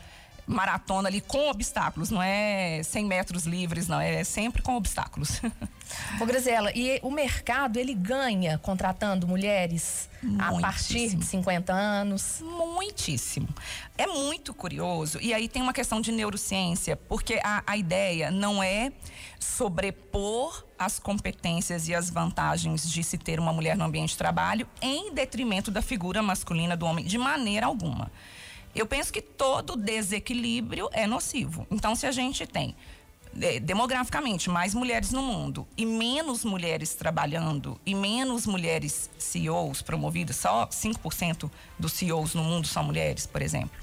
maratona 0.50 1.08
ali 1.08 1.20
com 1.20 1.48
obstáculos, 1.48 2.10
não 2.10 2.20
é 2.20 2.82
100 2.82 3.06
metros 3.06 3.44
livres, 3.44 3.86
não, 3.86 4.00
é 4.00 4.24
sempre 4.24 4.60
com 4.60 4.76
obstáculos. 4.76 5.40
Ô, 6.20 6.26
Grisela, 6.26 6.72
e 6.74 6.98
o 7.02 7.10
mercado, 7.10 7.78
ele 7.78 7.94
ganha 7.94 8.58
contratando 8.58 9.26
mulheres 9.26 10.08
Muitíssimo. 10.22 10.58
a 10.58 10.60
partir 10.60 11.14
de 11.14 11.24
50 11.24 11.72
anos? 11.72 12.42
Muitíssimo. 12.42 13.48
É 13.96 14.06
muito 14.06 14.52
curioso, 14.52 15.18
e 15.20 15.32
aí 15.32 15.48
tem 15.48 15.62
uma 15.62 15.72
questão 15.72 16.00
de 16.00 16.10
neurociência, 16.10 16.96
porque 16.96 17.40
a, 17.44 17.62
a 17.66 17.76
ideia 17.76 18.30
não 18.30 18.62
é 18.62 18.92
sobrepor 19.38 20.64
as 20.78 20.98
competências 20.98 21.88
e 21.88 21.94
as 21.94 22.10
vantagens 22.10 22.90
de 22.90 23.04
se 23.04 23.16
ter 23.16 23.38
uma 23.38 23.52
mulher 23.52 23.76
no 23.76 23.84
ambiente 23.84 24.10
de 24.10 24.18
trabalho 24.18 24.66
em 24.82 25.12
detrimento 25.14 25.70
da 25.70 25.80
figura 25.80 26.22
masculina 26.22 26.76
do 26.76 26.86
homem, 26.86 27.04
de 27.04 27.18
maneira 27.18 27.66
alguma. 27.66 28.10
Eu 28.74 28.86
penso 28.86 29.12
que 29.12 29.20
todo 29.20 29.76
desequilíbrio 29.76 30.88
é 30.92 31.06
nocivo. 31.06 31.66
Então, 31.70 31.94
se 31.96 32.06
a 32.06 32.12
gente 32.12 32.46
tem 32.46 32.74
é, 33.40 33.60
demograficamente 33.60 34.50
mais 34.50 34.74
mulheres 34.74 35.10
no 35.12 35.22
mundo 35.22 35.66
e 35.76 35.86
menos 35.86 36.44
mulheres 36.44 36.94
trabalhando 36.94 37.80
e 37.84 37.94
menos 37.94 38.46
mulheres 38.46 39.10
CEOs 39.18 39.82
promovidas, 39.82 40.36
só 40.36 40.66
5% 40.66 41.50
dos 41.78 41.92
CEOs 41.92 42.34
no 42.34 42.42
mundo 42.42 42.66
são 42.66 42.84
mulheres, 42.84 43.26
por 43.26 43.42
exemplo. 43.42 43.78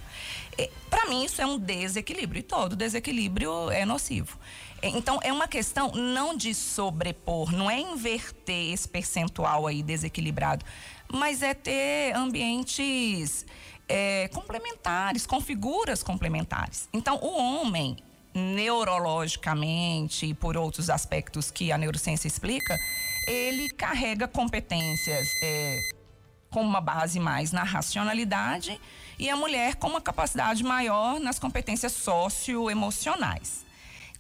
É, 0.58 0.70
Para 0.90 1.06
mim, 1.08 1.24
isso 1.24 1.42
é 1.42 1.46
um 1.46 1.60
desequilíbrio 1.60 2.40
e 2.40 2.44
todo 2.44 2.76
desequilíbrio 2.76 3.70
é 3.70 3.86
nocivo. 3.86 4.38
É, 4.82 4.90
então, 4.90 5.20
é 5.24 5.32
uma 5.32 5.48
questão 5.48 5.92
não 5.92 6.36
de 6.36 6.54
sobrepor, 6.54 7.52
não 7.52 7.70
é 7.70 7.80
inverter 7.80 8.74
esse 8.74 8.88
percentual 8.88 9.68
aí 9.68 9.82
desequilibrado, 9.82 10.66
mas 11.12 11.42
é 11.42 11.54
ter 11.54 12.14
ambientes 12.16 13.46
é, 13.88 14.28
complementares, 14.30 15.26
com 15.26 15.40
figuras 15.40 16.04
complementares. 16.04 16.90
Então, 16.92 17.18
o 17.18 17.38
homem, 17.38 17.98
neurologicamente 18.34 20.28
e 20.28 20.34
por 20.34 20.58
outros 20.58 20.90
aspectos 20.90 21.50
que 21.50 21.72
a 21.72 21.78
neurociência 21.78 22.28
explica, 22.28 22.78
ele 23.28 23.70
carrega 23.70 24.28
competências 24.28 25.28
é, 25.42 25.80
com 26.50 26.62
uma 26.62 26.82
base 26.82 27.20
mais 27.20 27.52
na 27.52 27.64
racionalidade 27.64 28.80
e 29.20 29.30
a 29.30 29.36
mulher 29.36 29.76
com 29.76 29.88
uma 29.88 30.02
capacidade 30.02 30.64
maior 30.64 31.20
nas 31.20 31.40
competências 31.40 31.92
socioemocionais. 31.92 33.66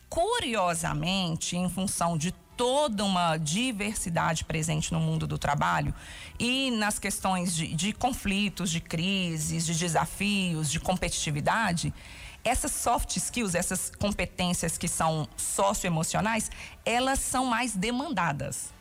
Curiosamente, 0.10 1.56
em 1.58 1.70
função 1.70 2.18
de 2.18 2.34
toda 2.58 3.06
uma 3.06 3.38
diversidade 3.38 4.44
presente 4.44 4.92
no 4.92 5.00
mundo 5.00 5.28
do 5.28 5.38
trabalho 5.38 5.94
e 6.40 6.72
nas 6.72 6.98
questões 6.98 7.56
de, 7.56 7.68
de 7.74 7.94
conflitos, 7.94 8.72
de 8.72 8.82
crises, 8.82 9.66
de 9.66 9.76
desafios, 9.76 10.70
de 10.70 10.80
competitividade, 10.80 11.94
essas 12.44 12.72
soft 12.72 13.16
skills, 13.16 13.54
essas 13.54 13.92
competências 14.00 14.78
que 14.78 14.88
são 14.88 15.28
socioemocionais, 15.38 16.50
elas 16.84 17.20
são 17.20 17.46
mais 17.46 17.76
demandadas. 17.76 18.74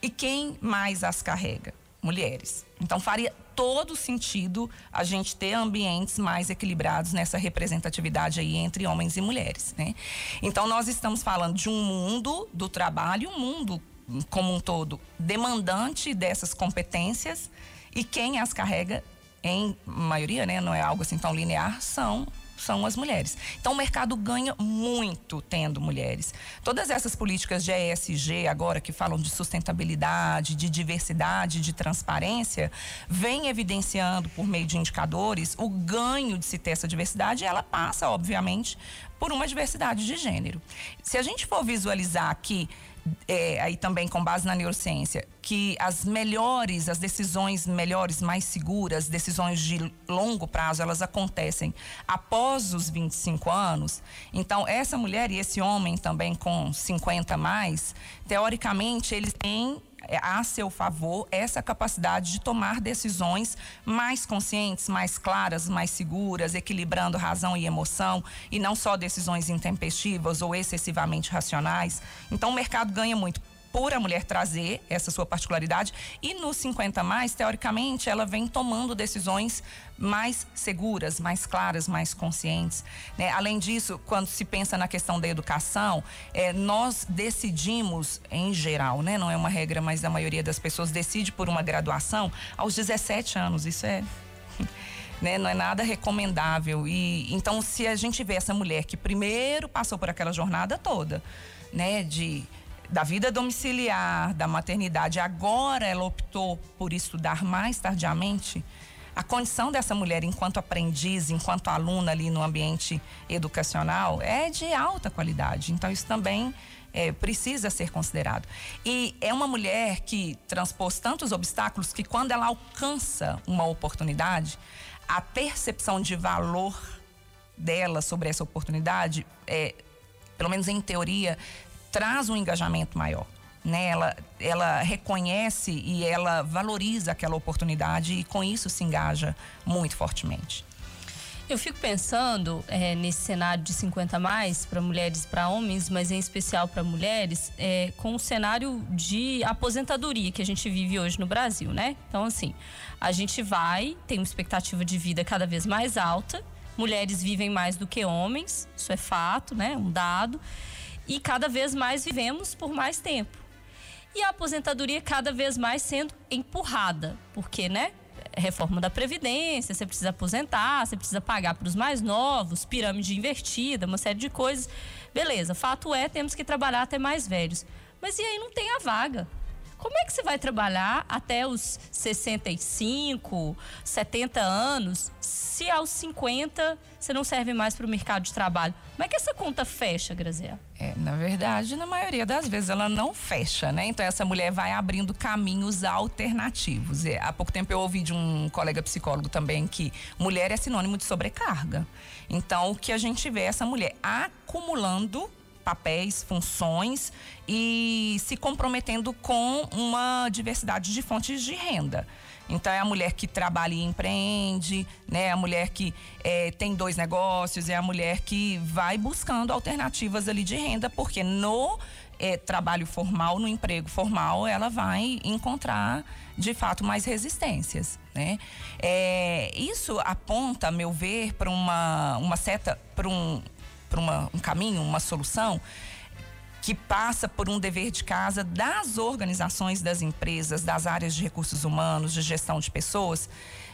E 0.00 0.10
quem 0.10 0.58
mais 0.60 1.04
as 1.04 1.22
carrega? 1.22 1.72
Mulheres. 2.02 2.66
Então 2.80 2.98
faria 2.98 3.32
todo 3.54 3.94
sentido 3.94 4.70
a 4.92 5.04
gente 5.04 5.36
ter 5.36 5.52
ambientes 5.52 6.18
mais 6.18 6.50
equilibrados 6.50 7.12
nessa 7.12 7.38
representatividade 7.38 8.40
aí 8.40 8.56
entre 8.56 8.86
homens 8.86 9.16
e 9.16 9.20
mulheres, 9.20 9.74
né? 9.76 9.94
Então 10.40 10.66
nós 10.66 10.88
estamos 10.88 11.22
falando 11.22 11.54
de 11.54 11.68
um 11.68 11.82
mundo 11.82 12.48
do 12.52 12.68
trabalho, 12.68 13.30
um 13.30 13.38
mundo 13.38 13.80
como 14.28 14.54
um 14.54 14.60
todo 14.60 15.00
demandante 15.18 16.12
dessas 16.12 16.52
competências 16.52 17.50
e 17.94 18.04
quem 18.04 18.38
as 18.38 18.52
carrega 18.52 19.02
em 19.42 19.76
maioria, 19.84 20.46
né, 20.46 20.60
não 20.60 20.72
é 20.72 20.80
algo 20.80 21.02
assim 21.02 21.18
tão 21.18 21.34
linear, 21.34 21.80
são 21.80 22.26
são 22.62 22.86
as 22.86 22.96
mulheres. 22.96 23.36
Então 23.60 23.72
o 23.72 23.76
mercado 23.76 24.16
ganha 24.16 24.54
muito 24.58 25.42
tendo 25.42 25.80
mulheres. 25.80 26.32
Todas 26.62 26.90
essas 26.90 27.16
políticas 27.16 27.64
de 27.64 27.72
ESG 27.72 28.46
agora 28.46 28.80
que 28.80 28.92
falam 28.92 29.18
de 29.18 29.28
sustentabilidade, 29.30 30.54
de 30.54 30.70
diversidade, 30.70 31.60
de 31.60 31.72
transparência, 31.72 32.70
vem 33.08 33.48
evidenciando 33.48 34.28
por 34.30 34.46
meio 34.46 34.66
de 34.66 34.78
indicadores 34.78 35.54
o 35.58 35.68
ganho 35.68 36.38
de 36.38 36.44
se 36.44 36.58
ter 36.58 36.70
essa 36.70 36.88
diversidade 36.88 37.44
e 37.44 37.46
ela 37.46 37.62
passa, 37.62 38.08
obviamente, 38.08 38.78
por 39.18 39.32
uma 39.32 39.46
diversidade 39.46 40.06
de 40.06 40.16
gênero. 40.16 40.60
Se 41.02 41.16
a 41.16 41.22
gente 41.22 41.46
for 41.46 41.64
visualizar 41.64 42.30
aqui 42.30 42.68
é, 43.26 43.60
aí 43.60 43.76
também 43.76 44.06
com 44.06 44.22
base 44.22 44.46
na 44.46 44.54
neurociência, 44.54 45.26
que 45.40 45.76
as 45.78 46.04
melhores, 46.04 46.88
as 46.88 46.98
decisões 46.98 47.66
melhores, 47.66 48.22
mais 48.22 48.44
seguras, 48.44 49.08
decisões 49.08 49.60
de 49.60 49.92
longo 50.08 50.46
prazo, 50.46 50.82
elas 50.82 51.02
acontecem 51.02 51.74
após 52.06 52.74
os 52.74 52.88
25 52.88 53.50
anos. 53.50 54.02
Então, 54.32 54.66
essa 54.66 54.96
mulher 54.96 55.30
e 55.30 55.38
esse 55.38 55.60
homem 55.60 55.96
também 55.96 56.34
com 56.34 56.72
50 56.72 57.36
mais, 57.36 57.94
teoricamente, 58.26 59.14
eles 59.14 59.32
têm 59.32 59.80
a 60.20 60.42
seu 60.44 60.68
favor 60.68 61.26
essa 61.30 61.62
capacidade 61.62 62.32
de 62.32 62.40
tomar 62.40 62.80
decisões 62.80 63.56
mais 63.84 64.26
conscientes, 64.26 64.88
mais 64.88 65.18
claras, 65.18 65.68
mais 65.68 65.90
seguras, 65.90 66.54
equilibrando 66.54 67.18
razão 67.18 67.56
e 67.56 67.66
emoção 67.66 68.22
e 68.50 68.58
não 68.58 68.74
só 68.74 68.96
decisões 68.96 69.48
intempestivas 69.48 70.42
ou 70.42 70.54
excessivamente 70.54 71.30
racionais. 71.30 72.02
Então 72.30 72.50
o 72.50 72.54
mercado 72.54 72.92
ganha 72.92 73.16
muito 73.16 73.40
por 73.72 73.94
a 73.94 73.98
mulher 73.98 74.24
trazer 74.24 74.80
essa 74.88 75.10
sua 75.10 75.24
particularidade. 75.24 75.92
E 76.22 76.34
nos 76.34 76.58
50 76.58 77.02
mais, 77.02 77.34
teoricamente, 77.34 78.10
ela 78.10 78.26
vem 78.26 78.46
tomando 78.46 78.94
decisões 78.94 79.62
mais 79.96 80.46
seguras, 80.54 81.18
mais 81.18 81.46
claras, 81.46 81.88
mais 81.88 82.12
conscientes. 82.12 82.84
Né? 83.16 83.30
Além 83.30 83.58
disso, 83.58 83.98
quando 84.04 84.26
se 84.26 84.44
pensa 84.44 84.76
na 84.76 84.86
questão 84.86 85.18
da 85.18 85.26
educação, 85.26 86.04
é, 86.34 86.52
nós 86.52 87.06
decidimos, 87.08 88.20
em 88.30 88.52
geral, 88.52 89.00
né? 89.00 89.16
não 89.16 89.30
é 89.30 89.36
uma 89.36 89.48
regra, 89.48 89.80
mas 89.80 90.04
a 90.04 90.10
maioria 90.10 90.42
das 90.42 90.58
pessoas 90.58 90.90
decide 90.90 91.32
por 91.32 91.48
uma 91.48 91.62
graduação 91.62 92.30
aos 92.56 92.74
17 92.74 93.38
anos. 93.38 93.64
Isso 93.64 93.86
é. 93.86 94.04
Né? 95.22 95.38
Não 95.38 95.48
é 95.48 95.54
nada 95.54 95.84
recomendável. 95.84 96.84
E 96.84 97.32
então, 97.32 97.62
se 97.62 97.86
a 97.86 97.94
gente 97.94 98.24
vê 98.24 98.34
essa 98.34 98.52
mulher 98.52 98.82
que 98.82 98.96
primeiro 98.96 99.68
passou 99.68 99.96
por 99.96 100.10
aquela 100.10 100.32
jornada 100.32 100.76
toda, 100.76 101.22
né, 101.72 102.02
de 102.02 102.42
da 102.92 103.02
vida 103.02 103.32
domiciliar, 103.32 104.34
da 104.34 104.46
maternidade, 104.46 105.18
agora 105.18 105.86
ela 105.86 106.04
optou 106.04 106.58
por 106.78 106.92
estudar 106.92 107.42
mais 107.42 107.78
tardiamente, 107.78 108.62
a 109.16 109.22
condição 109.22 109.72
dessa 109.72 109.94
mulher 109.94 110.22
enquanto 110.24 110.58
aprendiz, 110.58 111.30
enquanto 111.30 111.68
aluna 111.68 112.12
ali 112.12 112.28
no 112.28 112.42
ambiente 112.42 113.00
educacional 113.30 114.20
é 114.20 114.50
de 114.50 114.72
alta 114.74 115.10
qualidade. 115.10 115.72
Então 115.72 115.90
isso 115.90 116.04
também 116.04 116.54
é, 116.92 117.12
precisa 117.12 117.70
ser 117.70 117.90
considerado. 117.90 118.46
E 118.84 119.16
é 119.22 119.32
uma 119.32 119.46
mulher 119.46 120.00
que 120.00 120.36
transpôs 120.46 120.98
tantos 120.98 121.32
obstáculos 121.32 121.94
que 121.94 122.04
quando 122.04 122.30
ela 122.32 122.46
alcança 122.46 123.40
uma 123.46 123.64
oportunidade, 123.64 124.58
a 125.08 125.20
percepção 125.20 126.00
de 126.00 126.14
valor 126.14 126.78
dela 127.56 128.02
sobre 128.02 128.28
essa 128.28 128.42
oportunidade, 128.42 129.26
é, 129.46 129.74
pelo 130.36 130.50
menos 130.50 130.68
em 130.68 130.80
teoria, 130.80 131.38
traz 131.92 132.28
um 132.28 132.36
engajamento 132.36 132.98
maior. 132.98 133.26
Né? 133.64 133.86
Ela, 133.86 134.16
ela 134.40 134.82
reconhece 134.82 135.70
e 135.70 136.04
ela 136.04 136.42
valoriza 136.42 137.12
aquela 137.12 137.36
oportunidade 137.36 138.14
e 138.14 138.24
com 138.24 138.42
isso 138.42 138.68
se 138.68 138.82
engaja 138.82 139.36
muito 139.64 139.94
fortemente. 139.94 140.64
Eu 141.48 141.58
fico 141.58 141.78
pensando 141.78 142.64
é, 142.66 142.94
nesse 142.94 143.20
cenário 143.20 143.62
de 143.62 143.74
50 143.74 144.18
mais 144.18 144.64
para 144.64 144.80
mulheres 144.80 145.26
para 145.26 145.48
homens, 145.48 145.90
mas 145.90 146.10
em 146.10 146.18
especial 146.18 146.66
para 146.66 146.82
mulheres, 146.82 147.52
é, 147.58 147.92
com 147.98 148.14
o 148.14 148.18
cenário 148.18 148.82
de 148.90 149.44
aposentadoria 149.44 150.32
que 150.32 150.40
a 150.40 150.46
gente 150.46 150.70
vive 150.70 150.98
hoje 150.98 151.20
no 151.20 151.26
Brasil, 151.26 151.70
né? 151.70 151.96
Então, 152.08 152.24
assim, 152.24 152.54
a 152.98 153.12
gente 153.12 153.42
vai, 153.42 153.96
tem 154.06 154.18
uma 154.18 154.24
expectativa 154.24 154.84
de 154.84 154.96
vida 154.96 155.24
cada 155.24 155.46
vez 155.46 155.66
mais 155.66 155.98
alta, 155.98 156.42
mulheres 156.76 157.22
vivem 157.22 157.50
mais 157.50 157.76
do 157.76 157.86
que 157.86 158.04
homens, 158.04 158.66
isso 158.74 158.90
é 158.90 158.96
fato, 158.96 159.54
né? 159.54 159.76
Um 159.76 159.90
dado. 159.90 160.40
E 161.06 161.18
cada 161.20 161.48
vez 161.48 161.74
mais 161.74 162.04
vivemos 162.04 162.54
por 162.54 162.72
mais 162.72 162.98
tempo. 162.98 163.38
E 164.14 164.22
a 164.22 164.28
aposentadoria 164.28 165.00
cada 165.00 165.32
vez 165.32 165.56
mais 165.56 165.82
sendo 165.82 166.14
empurrada, 166.30 167.16
porque, 167.34 167.68
né? 167.68 167.92
reforma 168.36 168.80
da 168.80 168.90
Previdência, 168.90 169.74
você 169.74 169.86
precisa 169.86 170.10
aposentar, 170.10 170.86
você 170.86 170.96
precisa 170.96 171.20
pagar 171.20 171.54
para 171.54 171.68
os 171.68 171.74
mais 171.74 172.00
novos, 172.00 172.64
pirâmide 172.64 173.16
invertida, 173.16 173.86
uma 173.86 173.98
série 173.98 174.18
de 174.18 174.30
coisas. 174.30 174.68
Beleza, 175.12 175.54
fato 175.54 175.94
é, 175.94 176.08
temos 176.08 176.34
que 176.34 176.44
trabalhar 176.44 176.82
até 176.82 176.98
mais 176.98 177.28
velhos. 177.28 177.66
Mas 178.00 178.18
e 178.18 178.22
aí 178.22 178.38
não 178.38 178.50
tem 178.50 178.74
a 178.76 178.78
vaga? 178.78 179.28
Como 179.82 179.98
é 179.98 180.04
que 180.04 180.12
você 180.12 180.22
vai 180.22 180.38
trabalhar 180.38 181.04
até 181.08 181.44
os 181.44 181.76
65, 181.90 183.56
70 183.84 184.40
anos, 184.40 185.10
se 185.20 185.68
aos 185.68 185.90
50 185.90 186.78
você 187.00 187.12
não 187.12 187.24
serve 187.24 187.52
mais 187.52 187.74
para 187.74 187.84
o 187.84 187.88
mercado 187.88 188.22
de 188.22 188.32
trabalho? 188.32 188.72
Como 188.94 189.04
é 189.04 189.08
que 189.08 189.16
essa 189.16 189.34
conta 189.34 189.64
fecha, 189.64 190.14
Graziela? 190.14 190.60
É, 190.78 190.92
na 190.96 191.16
verdade, 191.16 191.74
na 191.74 191.84
maioria 191.84 192.24
das 192.24 192.46
vezes 192.46 192.70
ela 192.70 192.88
não 192.88 193.12
fecha, 193.12 193.72
né? 193.72 193.84
Então 193.86 194.06
essa 194.06 194.24
mulher 194.24 194.52
vai 194.52 194.70
abrindo 194.70 195.12
caminhos 195.12 195.82
alternativos. 195.82 197.04
E, 197.04 197.16
há 197.16 197.32
pouco 197.32 197.50
tempo 197.50 197.72
eu 197.72 197.80
ouvi 197.80 198.04
de 198.04 198.12
um 198.12 198.48
colega 198.50 198.80
psicólogo 198.84 199.28
também 199.28 199.66
que 199.66 199.92
mulher 200.16 200.52
é 200.52 200.56
sinônimo 200.56 200.96
de 200.96 201.02
sobrecarga. 201.02 201.84
Então 202.30 202.70
o 202.70 202.76
que 202.76 202.92
a 202.92 202.98
gente 202.98 203.28
vê 203.28 203.40
é 203.40 203.46
essa 203.46 203.66
mulher 203.66 203.96
acumulando 204.00 205.28
papéis, 205.62 206.22
funções 206.22 207.12
e 207.48 208.16
se 208.20 208.36
comprometendo 208.36 209.12
com 209.12 209.68
uma 209.72 210.28
diversidade 210.28 210.92
de 210.92 211.02
fontes 211.02 211.42
de 211.42 211.54
renda. 211.54 212.06
Então 212.48 212.72
é 212.72 212.78
a 212.78 212.84
mulher 212.84 213.12
que 213.12 213.26
trabalha 213.26 213.74
e 213.74 213.82
empreende, 213.82 214.86
né? 215.08 215.24
É 215.24 215.30
a 215.30 215.36
mulher 215.36 215.70
que 215.70 215.94
é, 216.22 216.50
tem 216.50 216.74
dois 216.74 216.96
negócios, 216.96 217.68
é 217.68 217.76
a 217.76 217.82
mulher 217.82 218.20
que 218.20 218.58
vai 218.58 218.98
buscando 218.98 219.52
alternativas 219.52 220.28
ali 220.28 220.44
de 220.44 220.56
renda, 220.56 220.90
porque 220.90 221.22
no 221.22 221.78
é, 222.18 222.36
trabalho 222.36 222.86
formal, 222.86 223.38
no 223.38 223.48
emprego 223.48 223.88
formal, 223.88 224.46
ela 224.46 224.68
vai 224.68 225.18
encontrar 225.24 226.04
de 226.36 226.54
fato 226.54 226.84
mais 226.84 227.04
resistências, 227.04 227.98
né? 228.14 228.38
É, 228.78 229.50
isso 229.56 229.98
aponta, 230.00 230.68
a 230.68 230.70
meu 230.70 230.92
ver, 230.92 231.34
para 231.34 231.50
uma, 231.50 232.16
uma 232.18 232.36
seta, 232.36 232.78
para 232.94 233.08
um, 233.08 233.42
para 233.92 234.28
um 234.32 234.38
caminho, 234.38 234.80
uma 234.80 235.00
solução 235.00 235.60
que 236.62 236.74
passa 236.74 237.28
por 237.28 237.50
um 237.50 237.58
dever 237.58 237.90
de 237.90 238.04
casa 238.04 238.42
das 238.42 238.96
organizações 238.96 239.82
das 239.82 240.00
empresas, 240.00 240.62
das 240.62 240.86
áreas 240.86 241.14
de 241.14 241.22
recursos 241.22 241.64
humanos, 241.64 242.14
de 242.14 242.22
gestão 242.22 242.58
de 242.60 242.70
pessoas, 242.70 243.28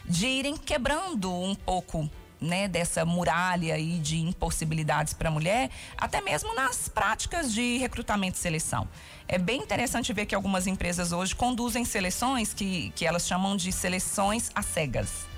de 0.05 0.25
irem 0.25 0.57
quebrando 0.57 1.31
um 1.31 1.53
pouco 1.55 2.09
né, 2.41 2.67
dessa 2.67 3.05
muralha 3.05 3.75
aí 3.75 3.99
de 3.99 4.17
impossibilidades 4.17 5.13
para 5.13 5.29
a 5.29 5.31
mulher, 5.31 5.69
até 5.97 6.19
mesmo 6.19 6.53
nas 6.55 6.89
práticas 6.89 7.53
de 7.53 7.77
recrutamento 7.77 8.37
e 8.37 8.41
seleção. 8.41 8.87
É 9.27 9.37
bem 9.37 9.61
interessante 9.61 10.11
ver 10.11 10.25
que 10.25 10.33
algumas 10.33 10.65
empresas 10.65 11.11
hoje 11.11 11.35
conduzem 11.35 11.85
seleções 11.85 12.53
que, 12.53 12.91
que 12.95 13.05
elas 13.05 13.27
chamam 13.27 13.55
de 13.55 13.71
seleções 13.71 14.49
às 14.55 14.65
cegas. 14.65 15.28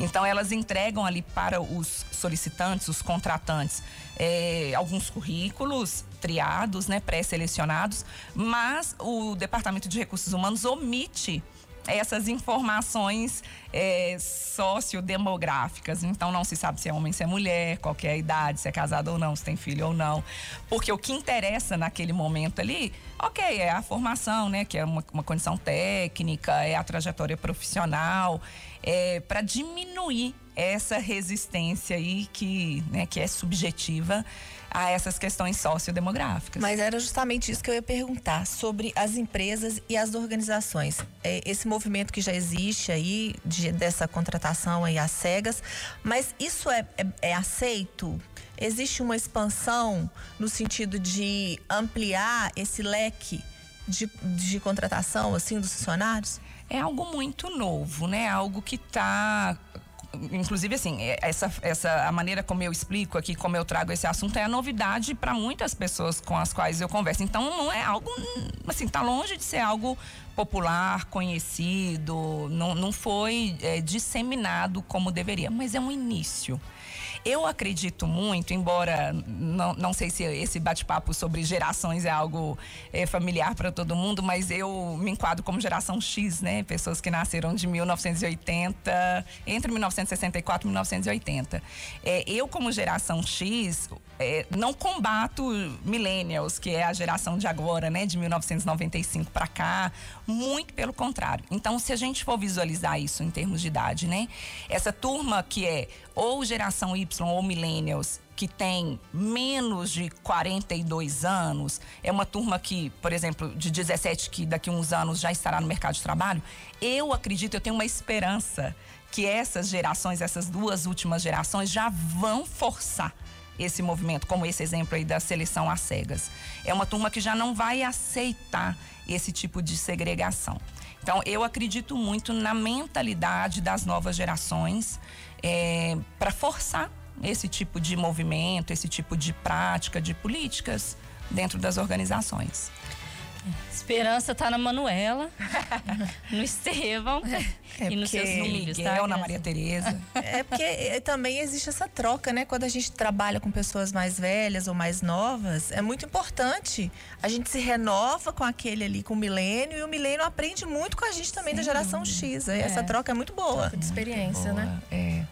Então, 0.00 0.24
elas 0.24 0.50
entregam 0.50 1.04
ali 1.04 1.20
para 1.20 1.60
os 1.60 2.06
solicitantes, 2.10 2.88
os 2.88 3.02
contratantes, 3.02 3.82
é, 4.16 4.72
alguns 4.74 5.10
currículos 5.10 6.04
triados, 6.20 6.86
né, 6.86 7.00
pré-selecionados, 7.00 8.04
mas 8.34 8.96
o 8.98 9.34
Departamento 9.36 9.88
de 9.88 9.98
Recursos 9.98 10.32
Humanos 10.32 10.64
omite 10.64 11.42
essas 11.86 12.28
informações 12.28 13.42
é, 13.72 14.16
sociodemográficas. 14.18 16.02
Então 16.02 16.30
não 16.32 16.44
se 16.44 16.56
sabe 16.56 16.80
se 16.80 16.88
é 16.88 16.92
homem, 16.92 17.12
se 17.12 17.22
é 17.22 17.26
mulher, 17.26 17.78
qual 17.78 17.96
é 18.02 18.08
a 18.08 18.16
idade, 18.16 18.60
se 18.60 18.68
é 18.68 18.72
casado 18.72 19.08
ou 19.08 19.18
não, 19.18 19.34
se 19.34 19.44
tem 19.44 19.56
filho 19.56 19.88
ou 19.88 19.92
não. 19.92 20.22
Porque 20.68 20.92
o 20.92 20.98
que 20.98 21.12
interessa 21.12 21.76
naquele 21.76 22.12
momento 22.12 22.60
ali, 22.60 22.92
ok, 23.18 23.44
é 23.58 23.70
a 23.70 23.82
formação, 23.82 24.48
né? 24.48 24.64
Que 24.64 24.78
é 24.78 24.84
uma, 24.84 25.04
uma 25.12 25.22
condição 25.22 25.56
técnica, 25.56 26.52
é 26.64 26.74
a 26.74 26.84
trajetória 26.84 27.36
profissional, 27.36 28.40
é, 28.82 29.20
para 29.20 29.40
diminuir 29.40 30.34
essa 30.56 30.98
resistência 30.98 31.96
aí 31.96 32.26
que, 32.32 32.84
né, 32.90 33.06
que 33.06 33.20
é 33.20 33.26
subjetiva 33.26 34.24
a 34.70 34.90
essas 34.90 35.18
questões 35.18 35.56
sociodemográficas. 35.56 36.62
Mas 36.62 36.78
era 36.78 36.98
justamente 36.98 37.50
isso 37.50 37.62
que 37.62 37.70
eu 37.70 37.74
ia 37.74 37.82
perguntar 37.82 38.46
sobre 38.46 38.92
as 38.94 39.16
empresas 39.16 39.82
e 39.88 39.96
as 39.96 40.14
organizações. 40.14 41.00
É, 41.24 41.40
esse 41.44 41.66
movimento 41.66 42.12
que 42.12 42.20
já 42.20 42.32
existe 42.32 42.92
aí 42.92 43.34
de, 43.44 43.72
dessa 43.72 44.06
contratação 44.06 44.84
aí 44.84 44.98
às 44.98 45.10
cegas, 45.10 45.62
mas 46.02 46.34
isso 46.38 46.70
é, 46.70 46.86
é, 46.96 47.06
é 47.30 47.34
aceito? 47.34 48.20
Existe 48.56 49.02
uma 49.02 49.16
expansão 49.16 50.08
no 50.38 50.48
sentido 50.48 50.98
de 50.98 51.58
ampliar 51.68 52.52
esse 52.54 52.82
leque 52.82 53.42
de, 53.88 54.08
de 54.22 54.60
contratação 54.60 55.34
assim 55.34 55.58
dos 55.58 55.72
funcionários? 55.72 56.40
É 56.68 56.78
algo 56.78 57.10
muito 57.12 57.50
novo, 57.50 58.06
né? 58.06 58.28
Algo 58.28 58.62
que 58.62 58.76
está 58.76 59.58
inclusive 60.32 60.74
assim, 60.74 61.00
é, 61.02 61.18
essa, 61.22 61.52
essa 61.62 62.06
a 62.06 62.12
maneira 62.12 62.42
como 62.42 62.62
eu 62.62 62.72
explico 62.72 63.16
aqui, 63.16 63.34
como 63.34 63.56
eu 63.56 63.64
trago 63.64 63.92
esse 63.92 64.06
assunto 64.06 64.36
é 64.38 64.44
a 64.44 64.48
novidade 64.48 65.14
para 65.14 65.32
muitas 65.34 65.74
pessoas 65.74 66.20
com 66.20 66.36
as 66.36 66.52
quais 66.52 66.80
eu 66.80 66.88
converso. 66.88 67.22
Então 67.22 67.42
não 67.42 67.72
é 67.72 67.82
algo 67.82 68.10
assim, 68.66 68.88
tá 68.88 69.02
longe 69.02 69.36
de 69.36 69.44
ser 69.44 69.58
algo 69.58 69.96
popular, 70.34 71.04
conhecido, 71.06 72.48
não, 72.50 72.74
não 72.74 72.92
foi 72.92 73.56
é, 73.62 73.80
disseminado 73.80 74.82
como 74.82 75.10
deveria, 75.10 75.50
mas 75.50 75.74
é 75.74 75.80
um 75.80 75.90
início. 75.90 76.60
Eu 77.24 77.46
acredito 77.46 78.06
muito, 78.06 78.54
embora 78.54 79.12
não, 79.26 79.74
não 79.74 79.92
sei 79.92 80.08
se 80.08 80.24
esse 80.24 80.58
bate-papo 80.58 81.12
sobre 81.12 81.42
gerações 81.44 82.04
é 82.04 82.10
algo 82.10 82.58
é, 82.92 83.04
familiar 83.06 83.54
para 83.54 83.70
todo 83.70 83.94
mundo, 83.94 84.22
mas 84.22 84.50
eu 84.50 84.96
me 84.98 85.10
enquadro 85.10 85.44
como 85.44 85.60
geração 85.60 86.00
X, 86.00 86.40
né? 86.40 86.62
Pessoas 86.62 87.00
que 87.00 87.10
nasceram 87.10 87.54
de 87.54 87.66
1980, 87.66 89.26
entre 89.46 89.70
1964 89.70 90.66
e 90.66 90.68
1980. 90.68 91.62
É, 92.02 92.24
eu, 92.26 92.48
como 92.48 92.72
geração 92.72 93.22
X, 93.22 93.90
é, 94.20 94.44
não 94.54 94.74
combato 94.74 95.42
millennials, 95.82 96.58
que 96.58 96.68
é 96.68 96.84
a 96.84 96.92
geração 96.92 97.38
de 97.38 97.46
agora, 97.46 97.88
né? 97.88 98.04
De 98.04 98.18
1995 98.18 99.30
para 99.30 99.46
cá. 99.46 99.90
Muito 100.26 100.74
pelo 100.74 100.92
contrário. 100.92 101.42
Então, 101.50 101.78
se 101.78 101.90
a 101.90 101.96
gente 101.96 102.22
for 102.22 102.38
visualizar 102.38 103.00
isso 103.00 103.22
em 103.22 103.30
termos 103.30 103.62
de 103.62 103.68
idade, 103.68 104.06
né? 104.06 104.28
Essa 104.68 104.92
turma 104.92 105.42
que 105.42 105.66
é 105.66 105.88
ou 106.14 106.44
geração 106.44 106.94
Y 106.94 107.26
ou 107.26 107.42
millennials, 107.42 108.20
que 108.36 108.46
tem 108.46 109.00
menos 109.12 109.90
de 109.90 110.10
42 110.22 111.24
anos, 111.24 111.80
é 112.02 112.12
uma 112.12 112.26
turma 112.26 112.58
que, 112.58 112.90
por 113.00 113.14
exemplo, 113.14 113.48
de 113.56 113.70
17 113.70 114.28
que 114.28 114.44
daqui 114.44 114.68
a 114.68 114.72
uns 114.72 114.92
anos 114.92 115.18
já 115.18 115.32
estará 115.32 115.62
no 115.62 115.66
mercado 115.66 115.94
de 115.94 116.02
trabalho, 116.02 116.42
eu 116.80 117.12
acredito, 117.14 117.54
eu 117.54 117.60
tenho 117.60 117.74
uma 117.74 117.86
esperança 117.86 118.76
que 119.10 119.24
essas 119.24 119.68
gerações, 119.68 120.20
essas 120.20 120.48
duas 120.48 120.84
últimas 120.84 121.22
gerações 121.22 121.70
já 121.70 121.88
vão 121.88 122.44
forçar 122.44 123.14
esse 123.60 123.82
movimento, 123.82 124.26
como 124.26 124.46
esse 124.46 124.62
exemplo 124.62 124.96
aí 124.96 125.04
da 125.04 125.20
seleção 125.20 125.70
às 125.70 125.80
cegas. 125.80 126.30
É 126.64 126.72
uma 126.72 126.86
turma 126.86 127.10
que 127.10 127.20
já 127.20 127.34
não 127.34 127.54
vai 127.54 127.82
aceitar 127.82 128.76
esse 129.08 129.30
tipo 129.30 129.60
de 129.62 129.76
segregação. 129.76 130.58
Então, 131.02 131.20
eu 131.24 131.42
acredito 131.44 131.96
muito 131.96 132.32
na 132.32 132.54
mentalidade 132.54 133.60
das 133.60 133.84
novas 133.84 134.16
gerações 134.16 135.00
é, 135.42 135.96
para 136.18 136.30
forçar 136.30 136.90
esse 137.22 137.48
tipo 137.48 137.80
de 137.80 137.96
movimento, 137.96 138.72
esse 138.72 138.88
tipo 138.88 139.16
de 139.16 139.32
prática, 139.32 140.00
de 140.00 140.14
políticas 140.14 140.96
dentro 141.30 141.58
das 141.58 141.76
organizações. 141.76 142.70
Esperança 143.72 144.34
tá 144.34 144.50
na 144.50 144.58
Manuela, 144.58 145.30
no 146.30 146.42
Estevão 146.42 147.22
é 147.80 147.90
e 147.90 147.96
nos 147.96 148.10
seus 148.10 148.28
filhos, 148.28 148.78
tá? 148.78 149.06
na 149.06 149.16
Maria 149.16 149.40
Tereza. 149.40 149.98
É 150.14 150.42
porque 150.42 150.62
é, 150.62 151.00
também 151.00 151.38
existe 151.38 151.68
essa 151.68 151.88
troca, 151.88 152.32
né? 152.32 152.44
Quando 152.44 152.64
a 152.64 152.68
gente 152.68 152.92
trabalha 152.92 153.40
com 153.40 153.50
pessoas 153.50 153.92
mais 153.92 154.20
velhas 154.20 154.68
ou 154.68 154.74
mais 154.74 155.00
novas, 155.00 155.72
é 155.72 155.80
muito 155.80 156.04
importante. 156.04 156.92
A 157.22 157.28
gente 157.28 157.48
se 157.48 157.58
renova 157.58 158.32
com 158.32 158.44
aquele 158.44 158.84
ali, 158.84 159.02
com 159.02 159.14
o 159.14 159.16
milênio, 159.16 159.78
e 159.78 159.82
o 159.82 159.88
milênio 159.88 160.24
aprende 160.24 160.66
muito 160.66 160.96
com 160.96 161.06
a 161.06 161.12
gente 161.12 161.32
também 161.32 161.52
Sim. 161.52 161.56
da 161.58 161.62
geração 161.62 162.04
X. 162.04 162.48
É. 162.48 162.60
Essa 162.60 162.82
troca 162.82 163.10
é 163.10 163.14
muito 163.14 163.32
boa. 163.32 163.62
Troca 163.62 163.76
de 163.76 163.84
experiência, 163.84 164.52
né? 164.52 164.78
É. 164.90 165.24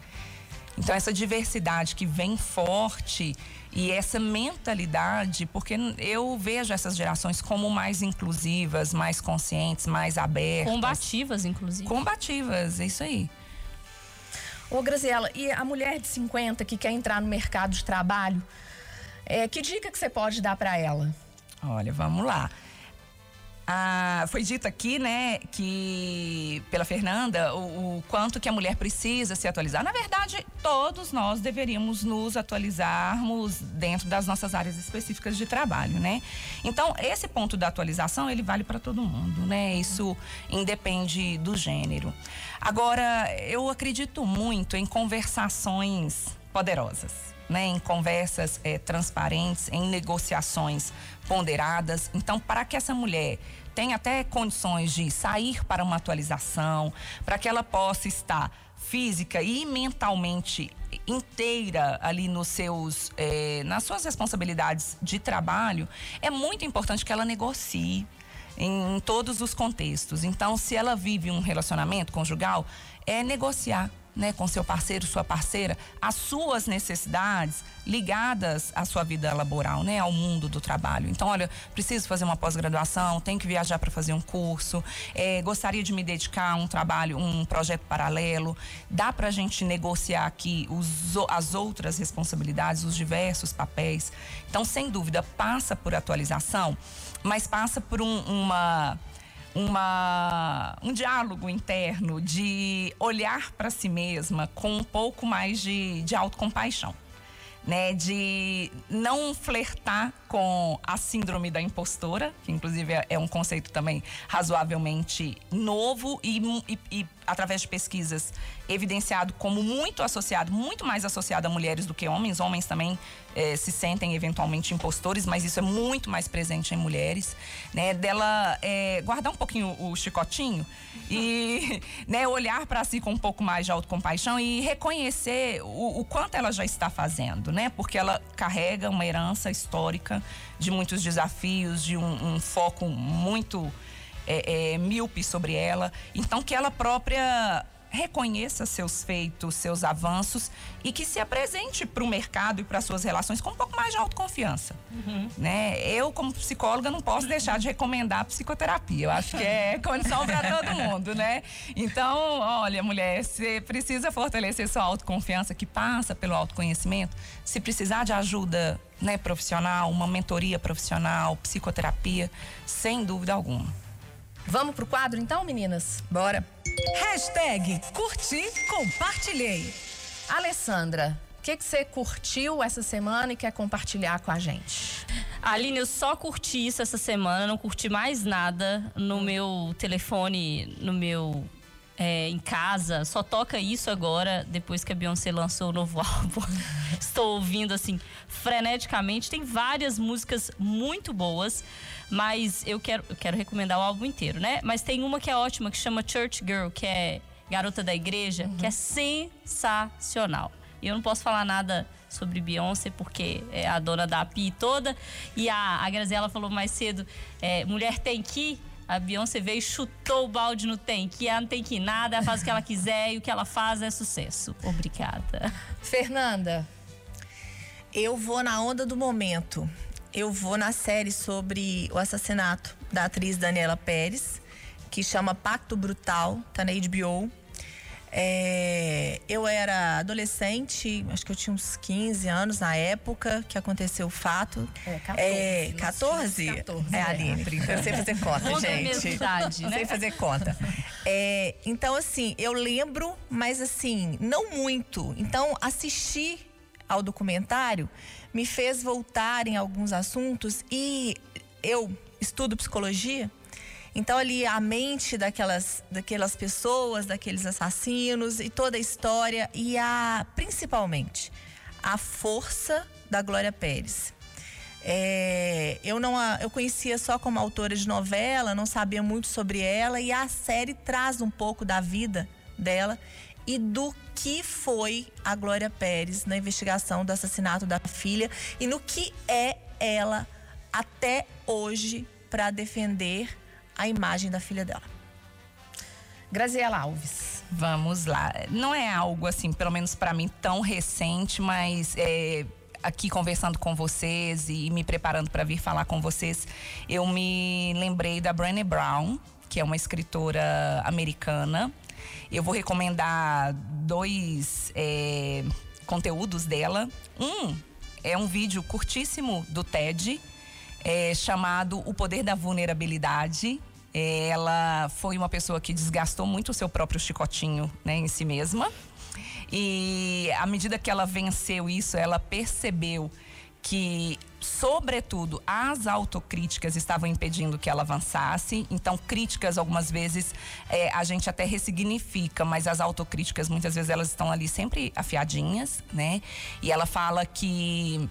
Então 0.79 0.95
essa 0.95 1.13
diversidade 1.13 1.95
que 1.95 2.07
vem 2.07 2.37
forte 2.37 3.35
e 3.73 3.91
essa 3.91 4.19
mentalidade, 4.19 5.47
porque 5.47 5.77
eu 5.99 6.37
vejo 6.39 6.73
essas 6.73 6.97
gerações 6.97 7.41
como 7.43 7.71
mais 7.71 8.03
inclusivas, 8.03 8.95
mais 8.95 9.21
conscientes, 9.21 9.87
mais 9.87 10.19
abertas. 10.19 10.73
Combativas, 10.73 11.45
inclusive. 11.45 11.89
Combativas, 11.89 12.81
é 12.81 12.87
isso 12.87 13.03
aí. 13.03 13.31
Ô, 14.71 14.83
Graziela, 14.83 15.31
e 15.35 15.51
a 15.51 15.65
mulher 15.65 15.99
de 15.99 16.07
50 16.07 16.65
que 16.65 16.77
quer 16.77 16.93
entrar 16.93 17.21
no 17.21 17.27
mercado 17.27 17.71
de 17.71 17.85
trabalho, 17.85 18.43
é, 19.25 19.49
que 19.49 19.63
dica 19.63 19.91
que 19.91 19.99
você 19.99 20.11
pode 20.11 20.41
dar 20.41 20.57
para 20.57 20.77
ela? 20.77 21.15
Olha, 21.63 21.93
vamos 21.93 22.25
lá. 22.25 22.51
Ah, 23.71 24.25
foi 24.29 24.43
dito 24.43 24.67
aqui, 24.67 24.99
né, 24.99 25.41
que 25.53 26.63
pela 26.71 26.87
Fernanda, 26.87 27.55
o, 27.55 27.99
o, 27.99 28.05
quanto 28.09 28.41
que 28.41 28.49
a 28.49 28.53
mulher 28.53 28.77
precisa 28.77 29.37
se 29.37 29.47
atualizar. 29.47 29.85
Na 29.85 29.93
verdade, 29.93 30.47
todos 30.63 31.13
nós 31.13 31.39
deveríamos 31.41 32.03
nos 32.03 32.35
atualizarmos 32.35 33.61
dentro 33.61 34.09
das 34.09 34.27
nossas 34.27 34.55
áreas 34.55 34.79
específicas 34.79 35.37
de 35.37 35.45
trabalho, 35.45 36.01
né? 36.01 36.23
Então, 36.65 36.95
esse 36.99 37.29
ponto 37.29 37.59
da 37.59 37.69
atualização, 37.69 38.31
ele 38.31 38.43
vale 38.43 38.65
para 38.65 38.79
todo 38.79 39.03
mundo, 39.03 39.45
né? 39.45 39.75
Isso 39.75 40.17
independe 40.49 41.37
do 41.37 41.55
gênero. 41.55 42.11
Agora, 42.59 43.31
eu 43.43 43.69
acredito 43.69 44.25
muito 44.25 44.79
em 44.79 44.87
conversações 44.87 46.29
poderosas. 46.55 47.38
Né, 47.49 47.65
em 47.65 47.79
conversas 47.79 48.61
é, 48.63 48.77
transparentes, 48.77 49.71
em 49.73 49.89
negociações 49.89 50.93
ponderadas. 51.27 52.11
Então, 52.13 52.39
para 52.39 52.63
que 52.63 52.77
essa 52.77 52.95
mulher 52.95 53.39
tenha 53.75 53.97
até 53.97 54.23
condições 54.23 54.93
de 54.93 55.11
sair 55.11 55.65
para 55.65 55.83
uma 55.83 55.97
atualização, 55.97 56.93
para 57.25 57.39
que 57.39 57.49
ela 57.49 57.63
possa 57.63 58.07
estar 58.07 58.51
física 58.77 59.43
e 59.43 59.65
mentalmente 59.65 60.71
inteira 61.07 61.99
ali 62.03 62.29
nos 62.29 62.49
seus, 62.49 63.11
é, 63.17 63.63
nas 63.65 63.85
suas 63.85 64.05
responsabilidades 64.05 64.97
de 65.03 65.19
trabalho, 65.19 65.89
é 66.23 66.31
muito 66.31 66.65
importante 66.65 67.05
que 67.05 67.13
ela 67.13 67.25
negocie 67.25 68.07
em, 68.57 68.97
em 68.97 69.01
todos 69.01 69.41
os 69.41 69.55
contextos. 69.55 70.25
Então, 70.25 70.57
se 70.57 70.75
ela 70.75 70.97
vive 70.97 71.31
um 71.31 71.41
relacionamento 71.41 72.13
conjugal, 72.13 72.67
é 73.07 73.23
negociar 73.23 73.91
né, 74.19 74.33
com 74.33 74.49
seu 74.49 74.65
parceiro, 74.65 75.07
sua 75.07 75.23
parceira, 75.23 75.79
as 76.03 76.17
suas 76.17 76.67
necessidades 76.67 77.63
ligadas 77.87 78.73
à 78.75 78.85
sua 78.85 79.05
vida 79.05 79.33
laboral, 79.33 79.85
né, 79.85 80.01
ao 80.01 80.11
mundo 80.11 80.49
do 80.49 80.61
trabalho. 80.61 81.09
Então, 81.09 81.29
olha, 81.29 81.49
preciso 81.73 82.09
fazer 82.09 82.25
uma 82.25 82.37
pós-graduação, 82.37 83.21
tenho 83.21 83.39
que 83.39 83.47
viajar 83.47 83.79
para 83.79 83.93
fazer 83.93 84.13
um 84.13 84.21
curso, 84.21 84.83
é, 85.15 85.41
gostaria 85.41 85.85
de 85.85 85.93
me 85.93 86.03
dedicar 86.03 86.51
a 86.51 86.57
um 86.57 86.67
trabalho, 86.67 87.17
um 87.17 87.45
projeto 87.45 87.83
paralelo. 87.83 88.57
Dá 88.91 89.13
para 89.13 89.29
a 89.29 89.31
gente 89.31 89.65
negociar 89.65 90.27
aqui 90.27 90.67
os, 90.69 91.17
as 91.31 91.55
outras 91.55 91.97
responsabilidades, 91.97 92.83
os 92.83 92.97
diversos 92.97 93.53
papéis. 93.53 94.13
Então, 94.51 94.65
sem 94.65 94.91
dúvida, 94.91 95.23
passa 95.23 95.77
por 95.77 95.95
atualização, 95.95 96.77
mas 97.23 97.47
passa 97.47 97.81
por 97.81 98.03
um, 98.03 98.21
uma 98.23 98.99
uma, 99.59 100.77
um 100.81 100.93
diálogo 100.93 101.49
interno 101.49 102.21
de 102.21 102.95
olhar 103.01 103.51
para 103.53 103.71
si 103.71 103.89
mesma 103.89 104.49
com 104.55 104.77
um 104.77 104.85
pouco 104.85 105.27
mais 105.27 105.61
de, 105.61 106.03
de 106.03 106.15
autocompaixão. 106.15 106.95
Né, 107.67 107.93
de 107.93 108.73
não 108.89 109.35
flertar 109.35 110.11
com 110.27 110.81
a 110.83 110.97
síndrome 110.97 111.51
da 111.51 111.61
impostora, 111.61 112.33
que 112.43 112.51
inclusive 112.51 112.95
é, 112.95 113.05
é 113.11 113.19
um 113.19 113.29
conceito 113.29 113.71
também 113.71 114.03
razoavelmente 114.27 115.37
novo 115.53 116.19
e, 116.23 116.41
e, 116.67 116.79
e 116.91 117.07
através 117.29 117.61
de 117.61 117.69
pesquisas, 117.69 118.33
evidenciado 118.69 119.33
como 119.35 119.63
muito 119.63 120.03
associado, 120.03 120.53
muito 120.53 120.85
mais 120.85 121.05
associado 121.05 121.47
a 121.47 121.51
mulheres 121.51 121.87
do 121.87 121.95
que 121.95 122.09
homens. 122.09 122.41
Homens 122.41 122.67
também 122.67 122.99
eh, 123.37 123.57
se 123.57 123.71
sentem 123.71 124.15
eventualmente 124.15 124.75
impostores, 124.75 125.27
mas 125.27 125.45
isso 125.45 125.59
é 125.59 125.63
muito 125.63 126.11
mais 126.11 126.27
presente 126.27 126.75
em 126.75 126.77
mulheres, 126.77 127.37
né? 127.73 127.95
Dela 127.95 128.59
eh, 128.63 129.03
guardar 129.05 129.33
um 129.33 129.37
pouquinho 129.37 129.77
o 129.79 129.95
chicotinho 129.95 130.67
e 131.11 131.81
né, 132.07 132.27
olhar 132.27 132.67
para 132.67 132.83
si 132.85 133.01
com 133.01 133.13
um 133.13 133.19
pouco 133.19 133.43
mais 133.43 133.67
de 133.67 133.73
autocompaixão 133.73 134.41
e 134.41 134.61
reconhecer 134.61 135.63
o, 135.63 136.01
o 136.01 136.05
quanto 136.05 136.35
ela 136.35 136.51
já 136.51 136.65
está 136.65 136.91
fazendo, 136.91 137.53
né? 137.53 137.71
Porque 137.71 137.97
ela 137.97 138.21
carrega 138.35 138.91
uma 138.91 139.07
herança 139.07 139.51
histórica 139.51 140.23
de 140.59 140.71
muitos 140.71 141.03
desafios, 141.03 141.85
de 141.85 141.97
um, 141.97 142.35
um 142.35 142.41
foco 142.41 142.89
muito 142.89 143.73
é, 144.29 144.75
é, 144.75 144.79
míope 144.79 145.25
sobre 145.25 145.55
ela. 145.55 145.91
Então, 146.15 146.43
que 146.43 146.55
ela 146.55 146.71
própria 146.71 147.65
reconheça 147.91 148.67
seus 148.67 149.03
feitos, 149.03 149.55
seus 149.55 149.83
avanços 149.83 150.51
e 150.85 150.93
que 150.93 151.05
se 151.05 151.19
apresente 151.19 151.87
para 151.87 152.05
o 152.05 152.07
mercado 152.07 152.61
e 152.61 152.65
para 152.65 152.81
suas 152.81 153.03
relações 153.03 153.41
com 153.41 153.51
um 153.51 153.55
pouco 153.55 153.75
mais 153.75 153.93
de 153.93 153.97
autoconfiança. 153.97 154.75
Uhum. 154.91 155.29
Né? 155.39 155.81
Eu, 155.81 156.13
como 156.13 156.33
psicóloga, 156.33 156.91
não 156.91 157.01
posso 157.01 157.27
deixar 157.27 157.59
de 157.59 157.67
recomendar 157.67 158.21
a 158.21 158.25
psicoterapia. 158.25 159.07
Eu 159.07 159.11
acho 159.11 159.37
que 159.37 159.43
é 159.43 159.79
condição 159.83 160.27
para 160.27 160.57
todo 160.57 160.75
mundo, 160.75 161.15
né? 161.15 161.43
Então, 161.75 162.41
olha, 162.41 162.83
mulher, 162.83 163.25
você 163.25 163.61
precisa 163.61 164.13
fortalecer 164.13 164.69
sua 164.69 164.83
autoconfiança, 164.83 165.55
que 165.55 165.65
passa 165.65 166.15
pelo 166.15 166.35
autoconhecimento. 166.35 167.17
Se 167.45 167.59
precisar 167.59 168.05
de 168.05 168.13
ajuda 168.13 168.79
né, 169.01 169.17
profissional, 169.17 169.91
uma 169.91 170.07
mentoria 170.07 170.59
profissional, 170.59 171.37
psicoterapia, 171.37 172.31
sem 172.67 173.05
dúvida 173.05 173.33
alguma. 173.33 173.88
Vamos 174.51 174.75
pro 174.75 174.87
quadro 174.87 175.21
então, 175.21 175.45
meninas? 175.45 176.03
Bora. 176.11 176.43
Hashtag 177.03 177.83
curti, 177.93 178.43
compartilhei. 178.71 179.75
Alessandra, 180.27 181.21
o 181.39 181.43
que, 181.43 181.55
que 181.55 181.63
você 181.63 181.85
curtiu 181.85 182.63
essa 182.63 182.83
semana 182.83 183.35
e 183.35 183.37
quer 183.37 183.53
compartilhar 183.53 184.21
com 184.21 184.31
a 184.31 184.39
gente? 184.39 185.07
Aline, 185.43 185.79
eu 185.79 185.87
só 185.87 186.17
curti 186.17 186.67
isso 186.67 186.81
essa 186.81 186.97
semana, 186.97 187.47
não 187.47 187.59
curti 187.59 187.91
mais 187.91 188.25
nada 188.25 188.91
no 188.97 189.21
meu 189.21 189.75
telefone, 189.79 190.79
no 190.81 190.95
meu 190.95 191.45
é, 191.99 192.29
em 192.29 192.39
casa, 192.39 193.05
só 193.05 193.23
toca 193.23 193.59
isso 193.59 193.91
agora, 193.91 194.47
depois 194.49 194.85
que 194.85 194.93
a 194.93 194.95
Beyoncé 194.95 195.33
lançou 195.33 195.71
o 195.71 195.73
novo 195.73 195.99
álbum. 196.01 196.43
Estou 196.99 197.35
ouvindo 197.37 197.75
assim 197.75 197.99
freneticamente. 198.29 199.29
Tem 199.29 199.43
várias 199.43 199.99
músicas 199.99 200.51
muito 200.59 201.13
boas, 201.13 201.65
mas 202.09 202.65
eu 202.67 202.79
quero, 202.79 203.05
eu 203.11 203.17
quero 203.17 203.37
recomendar 203.37 203.79
o 203.79 203.83
álbum 203.83 204.05
inteiro, 204.05 204.39
né? 204.39 204.61
Mas 204.63 204.81
tem 204.81 205.03
uma 205.03 205.19
que 205.19 205.29
é 205.29 205.37
ótima, 205.37 205.71
que 205.71 205.77
chama 205.77 206.05
Church 206.07 206.45
Girl, 206.47 206.69
que 206.71 206.87
é 206.87 207.21
Garota 207.51 207.83
da 207.83 207.95
Igreja, 207.95 208.45
uhum. 208.45 208.57
que 208.57 208.67
é 208.67 208.71
sensacional. 208.71 210.53
E 210.81 210.87
eu 210.87 210.95
não 210.95 211.03
posso 211.03 211.23
falar 211.23 211.45
nada 211.45 211.85
sobre 212.09 212.41
Beyoncé, 212.41 212.91
porque 212.91 213.43
é 213.51 213.67
a 213.67 213.81
dona 213.81 214.07
da 214.07 214.21
API 214.21 214.53
toda. 214.53 214.97
E 215.37 215.49
a, 215.49 215.81
a 215.83 215.91
Graziella 215.91 216.29
falou 216.29 216.49
mais 216.49 216.71
cedo: 216.71 217.05
é, 217.43 217.65
mulher 217.65 217.99
tem 217.99 218.23
que 218.23 218.61
a 218.89 218.99
Beyoncé 218.99 219.39
veio 219.39 219.59
e 219.59 219.63
chutou 219.63 220.25
o 220.25 220.29
balde 220.29 220.67
no 220.67 220.79
tanque. 220.79 221.29
Ela 221.29 221.43
não 221.43 221.49
tem 221.49 221.63
que 221.63 221.79
nada, 221.79 222.23
faz 222.23 222.41
o 222.41 222.45
que 222.45 222.51
ela 222.51 222.63
quiser 222.63 223.13
e 223.13 223.19
o 223.19 223.21
que 223.21 223.31
ela 223.31 223.45
faz 223.45 223.83
é 223.83 223.91
sucesso. 223.91 224.57
Obrigada. 224.65 225.53
Fernanda. 225.83 226.67
Eu 227.93 228.17
vou 228.17 228.43
na 228.43 228.61
onda 228.63 228.87
do 228.87 228.97
momento. 228.97 229.69
Eu 230.13 230.33
vou 230.33 230.57
na 230.57 230.73
série 230.73 231.13
sobre 231.13 231.91
o 231.93 231.99
assassinato 231.99 232.75
da 232.91 233.05
atriz 233.05 233.37
Daniela 233.37 233.77
Pérez, 233.77 234.41
que 234.91 235.03
chama 235.05 235.35
Pacto 235.35 235.77
Brutal, 235.77 236.41
tá 236.55 236.65
na 236.65 236.73
HBO. 236.73 237.31
É, 238.11 239.21
eu 239.29 239.47
era 239.47 239.99
adolescente, 239.99 241.05
acho 241.11 241.25
que 241.25 241.33
eu 241.33 241.37
tinha 241.37 241.53
uns 241.53 241.77
15 241.77 242.29
anos 242.29 242.61
na 242.61 242.75
época 242.75 243.45
que 243.49 243.59
aconteceu 243.59 244.07
o 244.07 244.11
fato. 244.11 244.69
É, 244.87 244.99
14. 244.99 245.23
É, 245.23 245.73
14? 245.77 246.47
14 246.55 246.97
é, 246.97 247.03
Aline, 247.03 247.47
eu 247.69 247.83
sei 247.83 247.93
fazer 247.93 248.19
conta, 248.19 248.61
gente. 248.61 249.09
Idade, 249.09 249.63
né? 249.65 249.77
Sei 249.77 249.87
fazer 249.87 250.13
conta. 250.13 250.57
É, 251.05 251.55
então, 251.65 251.95
assim, 251.95 252.35
eu 252.39 252.53
lembro, 252.53 253.15
mas 253.29 253.61
assim, 253.61 254.17
não 254.21 254.51
muito. 254.51 255.15
Então, 255.17 255.55
assistir 255.61 256.49
ao 256.89 257.03
documentário 257.03 257.89
me 258.33 258.47
fez 258.47 258.83
voltar 258.83 259.47
em 259.47 259.57
alguns 259.57 259.93
assuntos 259.93 260.65
e 260.71 261.17
eu 261.63 261.91
estudo 262.21 262.57
psicologia. 262.57 263.31
Então 263.95 264.19
ali 264.19 264.47
a 264.47 264.61
mente 264.61 265.17
daquelas, 265.17 265.83
daquelas 265.91 266.37
pessoas, 266.37 267.07
daqueles 267.07 267.47
assassinos 267.47 268.41
e 268.41 268.49
toda 268.51 268.77
a 268.77 268.81
história 268.81 269.51
e 269.55 269.77
a 269.79 270.27
principalmente 270.35 271.33
a 271.83 271.97
força 271.97 272.87
da 273.11 273.23
Glória 273.23 273.53
Pérez. 273.53 274.13
É, 274.83 275.79
eu 275.83 275.99
não 275.99 276.17
a, 276.17 276.39
eu 276.41 276.49
conhecia 276.49 276.97
só 276.99 277.19
como 277.19 277.39
autora 277.39 277.75
de 277.75 277.87
novela, 277.87 278.55
não 278.55 278.67
sabia 278.67 279.03
muito 279.03 279.27
sobre 279.27 279.61
ela 279.61 280.01
e 280.01 280.13
a 280.13 280.29
série 280.29 280.75
traz 280.75 281.21
um 281.21 281.31
pouco 281.31 281.65
da 281.65 281.81
vida 281.81 282.29
dela 282.57 282.99
e 283.47 283.59
do 283.59 283.95
que 284.15 284.43
foi 284.43 285.07
a 285.25 285.35
Glória 285.35 285.71
Pérez 285.71 286.27
na 286.27 286.37
investigação 286.37 287.05
do 287.05 287.11
assassinato 287.11 287.67
da 287.67 287.81
filha 287.81 288.31
e 288.61 288.67
no 288.67 288.79
que 288.79 289.13
é 289.27 289.57
ela 289.81 290.27
até 290.73 291.27
hoje 291.47 292.07
para 292.31 292.51
defender 292.51 293.37
a 293.79 293.89
imagem 293.89 294.31
da 294.31 294.41
filha 294.41 294.65
dela. 294.65 294.83
Graziela 296.31 296.79
Alves. 296.79 297.43
Vamos 297.51 298.05
lá. 298.05 298.33
Não 298.51 298.75
é 298.75 298.93
algo 298.93 299.27
assim, 299.27 299.53
pelo 299.53 299.71
menos 299.71 299.95
para 299.95 300.13
mim, 300.13 300.29
tão 300.43 300.61
recente, 300.61 301.41
mas 301.41 301.95
é, 301.97 302.45
aqui 302.83 303.09
conversando 303.09 303.59
com 303.59 303.75
vocês 303.75 304.49
e 304.51 304.69
me 304.71 304.85
preparando 304.85 305.31
para 305.31 305.45
vir 305.45 305.59
falar 305.59 305.87
com 305.87 306.01
vocês, 306.01 306.47
eu 306.89 307.07
me 307.07 307.73
lembrei 307.77 308.21
da 308.21 308.33
Brené 308.33 308.63
Brown, 308.63 309.19
que 309.49 309.61
é 309.61 309.65
uma 309.65 309.77
escritora 309.77 310.83
americana. 310.85 311.73
Eu 312.31 312.43
vou 312.43 312.53
recomendar 312.53 313.55
dois 313.55 314.71
é, 314.75 315.43
conteúdos 315.87 316.45
dela. 316.45 316.89
Um 317.19 317.57
é 318.05 318.17
um 318.17 318.27
vídeo 318.27 318.63
curtíssimo 318.63 319.45
do 319.49 319.65
TED, 319.65 320.21
é, 320.85 321.15
chamado 321.15 321.83
O 321.87 321.93
Poder 321.93 322.23
da 322.23 322.35
Vulnerabilidade. 322.35 323.61
Ela 323.93 324.89
foi 324.91 325.17
uma 325.17 325.29
pessoa 325.29 325.61
que 325.61 325.73
desgastou 325.73 326.27
muito 326.27 326.51
o 326.51 326.55
seu 326.55 326.69
próprio 326.69 327.01
chicotinho 327.01 327.71
né, 327.85 327.97
em 327.97 328.09
si 328.09 328.25
mesma. 328.25 328.71
E 329.51 330.31
à 330.39 330.47
medida 330.47 330.79
que 330.79 330.91
ela 330.91 331.07
venceu 331.07 331.69
isso, 331.69 331.97
ela 331.97 332.19
percebeu 332.19 333.11
que, 333.63 334.19
sobretudo, 334.41 335.43
as 335.47 335.87
autocríticas 335.87 336.77
estavam 336.77 337.09
impedindo 337.09 337.59
que 337.59 337.69
ela 337.69 337.83
avançasse. 337.83 338.67
Então, 338.71 338.97
críticas, 338.97 339.59
algumas 339.59 339.91
vezes, 339.91 340.35
é, 340.69 340.91
a 340.91 341.03
gente 341.05 341.29
até 341.29 341.45
ressignifica, 341.45 342.45
mas 342.45 342.67
as 342.67 342.81
autocríticas, 342.81 343.49
muitas 343.49 343.75
vezes, 343.75 343.91
elas 343.91 344.09
estão 344.09 344.31
ali 344.31 344.49
sempre 344.49 344.93
afiadinhas, 344.95 345.83
né? 345.93 346.23
E 346.63 346.71
ela 346.71 346.87
fala 346.87 347.27
que 347.27 348.09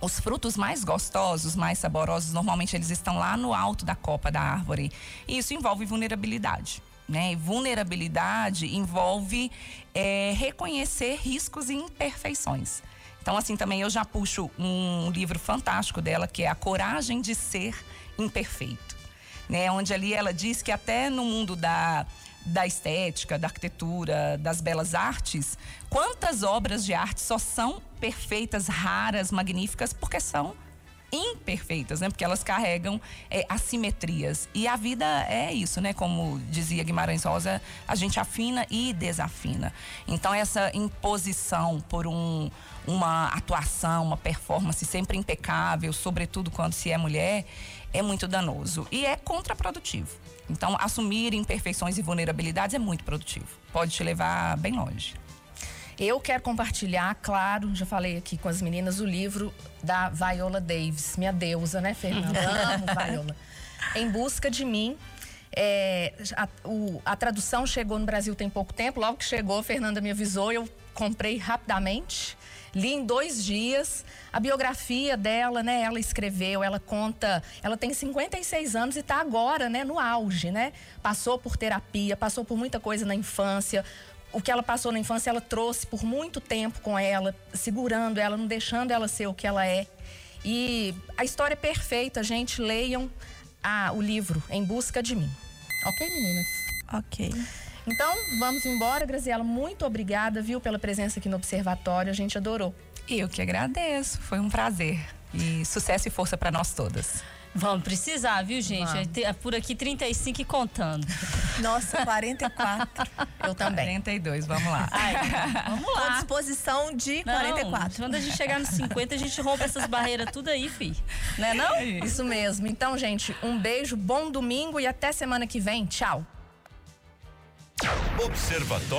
os 0.00 0.18
frutos 0.18 0.56
mais 0.56 0.82
gostosos, 0.82 1.54
mais 1.54 1.78
saborosos, 1.78 2.32
normalmente 2.32 2.74
eles 2.74 2.90
estão 2.90 3.18
lá 3.18 3.36
no 3.36 3.52
alto 3.52 3.84
da 3.84 3.94
copa 3.94 4.30
da 4.30 4.40
árvore. 4.40 4.90
E 5.28 5.38
isso 5.38 5.52
envolve 5.54 5.84
vulnerabilidade. 5.84 6.82
Né? 7.08 7.34
vulnerabilidade 7.34 8.72
envolve 8.72 9.50
é, 9.92 10.32
reconhecer 10.36 11.16
riscos 11.16 11.68
e 11.68 11.74
imperfeições. 11.74 12.82
Então, 13.20 13.36
assim, 13.36 13.56
também 13.56 13.80
eu 13.80 13.90
já 13.90 14.04
puxo 14.04 14.48
um 14.56 15.10
livro 15.10 15.36
fantástico 15.36 16.00
dela, 16.00 16.28
que 16.28 16.44
é 16.44 16.48
A 16.48 16.54
Coragem 16.54 17.20
de 17.20 17.34
Ser 17.34 17.74
Imperfeito. 18.16 18.96
Né? 19.48 19.68
Onde 19.72 19.92
ali 19.92 20.14
ela 20.14 20.32
diz 20.32 20.62
que 20.62 20.70
até 20.70 21.10
no 21.10 21.24
mundo 21.24 21.56
da, 21.56 22.06
da 22.44 22.66
estética, 22.66 23.38
da 23.38 23.48
arquitetura, 23.48 24.38
das 24.38 24.60
belas 24.60 24.94
artes, 24.94 25.58
quantas 25.88 26.42
obras 26.42 26.84
de 26.84 26.94
arte 26.94 27.20
só 27.20 27.38
são 27.38 27.82
perfeitas, 28.00 28.66
raras, 28.66 29.30
magníficas, 29.30 29.92
porque 29.92 30.20
são 30.20 30.54
imperfeitas, 31.12 32.00
né? 32.00 32.08
Porque 32.08 32.24
elas 32.24 32.42
carregam 32.42 33.00
é, 33.30 33.44
assimetrias. 33.48 34.48
E 34.54 34.66
a 34.68 34.76
vida 34.76 35.04
é 35.28 35.52
isso, 35.52 35.80
né? 35.80 35.92
Como 35.92 36.38
dizia 36.50 36.82
Guimarães 36.84 37.24
Rosa, 37.24 37.60
a 37.86 37.94
gente 37.94 38.20
afina 38.20 38.66
e 38.70 38.92
desafina. 38.92 39.72
Então, 40.06 40.32
essa 40.32 40.70
imposição 40.74 41.80
por 41.88 42.06
um, 42.06 42.50
uma 42.86 43.28
atuação, 43.28 44.04
uma 44.04 44.16
performance 44.16 44.84
sempre 44.84 45.18
impecável, 45.18 45.92
sobretudo 45.92 46.50
quando 46.50 46.72
se 46.72 46.90
é 46.90 46.96
mulher, 46.96 47.44
é 47.92 48.02
muito 48.02 48.28
danoso 48.28 48.86
e 48.90 49.04
é 49.04 49.16
contraprodutivo. 49.16 50.16
Então, 50.50 50.76
assumir 50.80 51.34
imperfeições 51.34 51.98
e 51.98 52.02
vulnerabilidades 52.02 52.74
é 52.74 52.78
muito 52.78 53.04
produtivo. 53.04 53.46
Pode 53.72 53.92
te 53.92 54.02
levar 54.02 54.56
bem 54.56 54.72
longe. 54.72 55.14
Eu 55.98 56.18
quero 56.18 56.42
compartilhar, 56.42 57.14
claro, 57.16 57.74
já 57.74 57.84
falei 57.84 58.16
aqui 58.16 58.38
com 58.38 58.48
as 58.48 58.62
meninas, 58.62 59.00
o 59.00 59.04
livro 59.04 59.52
da 59.82 60.08
Viola 60.08 60.60
Davis, 60.60 61.16
minha 61.18 61.32
deusa, 61.32 61.80
né, 61.80 61.92
Fernanda? 61.92 62.40
Amo 62.74 62.86
Viola. 62.86 63.36
Em 63.94 64.10
busca 64.10 64.50
de 64.50 64.64
mim. 64.64 64.96
É, 65.54 66.14
a, 66.36 66.48
o, 66.64 67.02
a 67.04 67.16
tradução 67.16 67.66
chegou 67.66 67.98
no 67.98 68.06
Brasil 68.06 68.34
tem 68.34 68.48
pouco 68.48 68.72
tempo, 68.72 69.00
logo 69.00 69.18
que 69.18 69.24
chegou, 69.24 69.58
a 69.58 69.62
Fernanda 69.62 70.00
me 70.00 70.10
avisou, 70.10 70.52
eu 70.52 70.68
comprei 70.94 71.36
rapidamente. 71.36 72.38
Li 72.74 72.92
em 72.94 73.04
dois 73.04 73.44
dias 73.44 74.04
a 74.32 74.38
biografia 74.38 75.16
dela, 75.16 75.62
né? 75.62 75.82
Ela 75.82 75.98
escreveu, 75.98 76.62
ela 76.62 76.78
conta. 76.78 77.42
Ela 77.62 77.76
tem 77.76 77.92
56 77.92 78.76
anos 78.76 78.96
e 78.96 79.00
está 79.00 79.20
agora, 79.20 79.68
né? 79.68 79.84
No 79.84 79.98
auge, 79.98 80.50
né? 80.50 80.72
Passou 81.02 81.38
por 81.38 81.56
terapia, 81.56 82.16
passou 82.16 82.44
por 82.44 82.56
muita 82.56 82.78
coisa 82.78 83.04
na 83.04 83.14
infância, 83.14 83.84
o 84.32 84.40
que 84.40 84.50
ela 84.50 84.62
passou 84.62 84.92
na 84.92 84.98
infância, 84.98 85.30
ela 85.30 85.40
trouxe 85.40 85.86
por 85.86 86.04
muito 86.04 86.40
tempo 86.40 86.80
com 86.80 86.98
ela, 86.98 87.34
segurando 87.52 88.18
ela, 88.18 88.36
não 88.36 88.46
deixando 88.46 88.92
ela 88.92 89.08
ser 89.08 89.26
o 89.26 89.34
que 89.34 89.46
ela 89.46 89.66
é. 89.66 89.86
E 90.44 90.94
a 91.16 91.24
história 91.24 91.54
é 91.54 91.56
perfeita, 91.56 92.22
gente. 92.22 92.62
Leiam 92.62 93.10
a, 93.62 93.92
o 93.92 94.00
livro 94.00 94.42
Em 94.48 94.64
Busca 94.64 95.02
de 95.02 95.14
Mim. 95.14 95.30
Ok, 95.84 96.08
meninas? 96.08 96.46
Ok. 96.92 97.30
Então, 97.90 98.14
vamos 98.38 98.64
embora, 98.64 99.04
Graziela. 99.04 99.42
Muito 99.42 99.84
obrigada, 99.84 100.40
viu, 100.40 100.60
pela 100.60 100.78
presença 100.78 101.18
aqui 101.18 101.28
no 101.28 101.36
Observatório. 101.36 102.10
A 102.10 102.14
gente 102.14 102.38
adorou. 102.38 102.74
Eu 103.08 103.28
que 103.28 103.42
agradeço. 103.42 104.20
Foi 104.20 104.38
um 104.38 104.48
prazer. 104.48 105.00
E 105.34 105.64
sucesso 105.64 106.08
e 106.08 106.10
força 106.10 106.36
para 106.36 106.50
nós 106.50 106.72
todas. 106.72 107.22
Vamos 107.52 107.82
precisar, 107.82 108.42
viu, 108.44 108.60
gente? 108.60 109.24
É 109.24 109.32
por 109.32 109.56
aqui 109.56 109.74
35 109.74 110.40
e 110.40 110.44
contando. 110.44 111.04
Nossa, 111.60 112.04
44. 112.04 113.10
Eu 113.44 113.54
também. 113.56 113.86
42, 113.86 114.46
vamos 114.46 114.70
lá. 114.70 114.88
Ai, 114.92 115.14
vamos 115.68 115.84
Com 115.84 115.98
lá. 115.98 116.08
disposição 116.10 116.94
de 116.94 117.24
Não, 117.26 117.34
44. 117.34 118.02
Quando 118.02 118.14
a 118.14 118.20
gente 118.20 118.36
chegar 118.36 118.60
nos 118.60 118.68
50, 118.68 119.16
a 119.16 119.18
gente 119.18 119.40
rompe 119.40 119.64
essas 119.64 119.86
barreiras 119.86 120.30
tudo 120.32 120.48
aí, 120.48 120.68
fi. 120.68 120.96
Né 121.38 121.54
não? 121.54 121.80
Isso 121.82 122.22
mesmo. 122.22 122.68
Então, 122.68 122.96
gente, 122.96 123.36
um 123.42 123.58
beijo, 123.58 123.96
bom 123.96 124.30
domingo 124.30 124.78
e 124.78 124.86
até 124.86 125.10
semana 125.10 125.44
que 125.44 125.58
vem. 125.58 125.86
Tchau. 125.86 126.24
Observatório. 128.18 128.86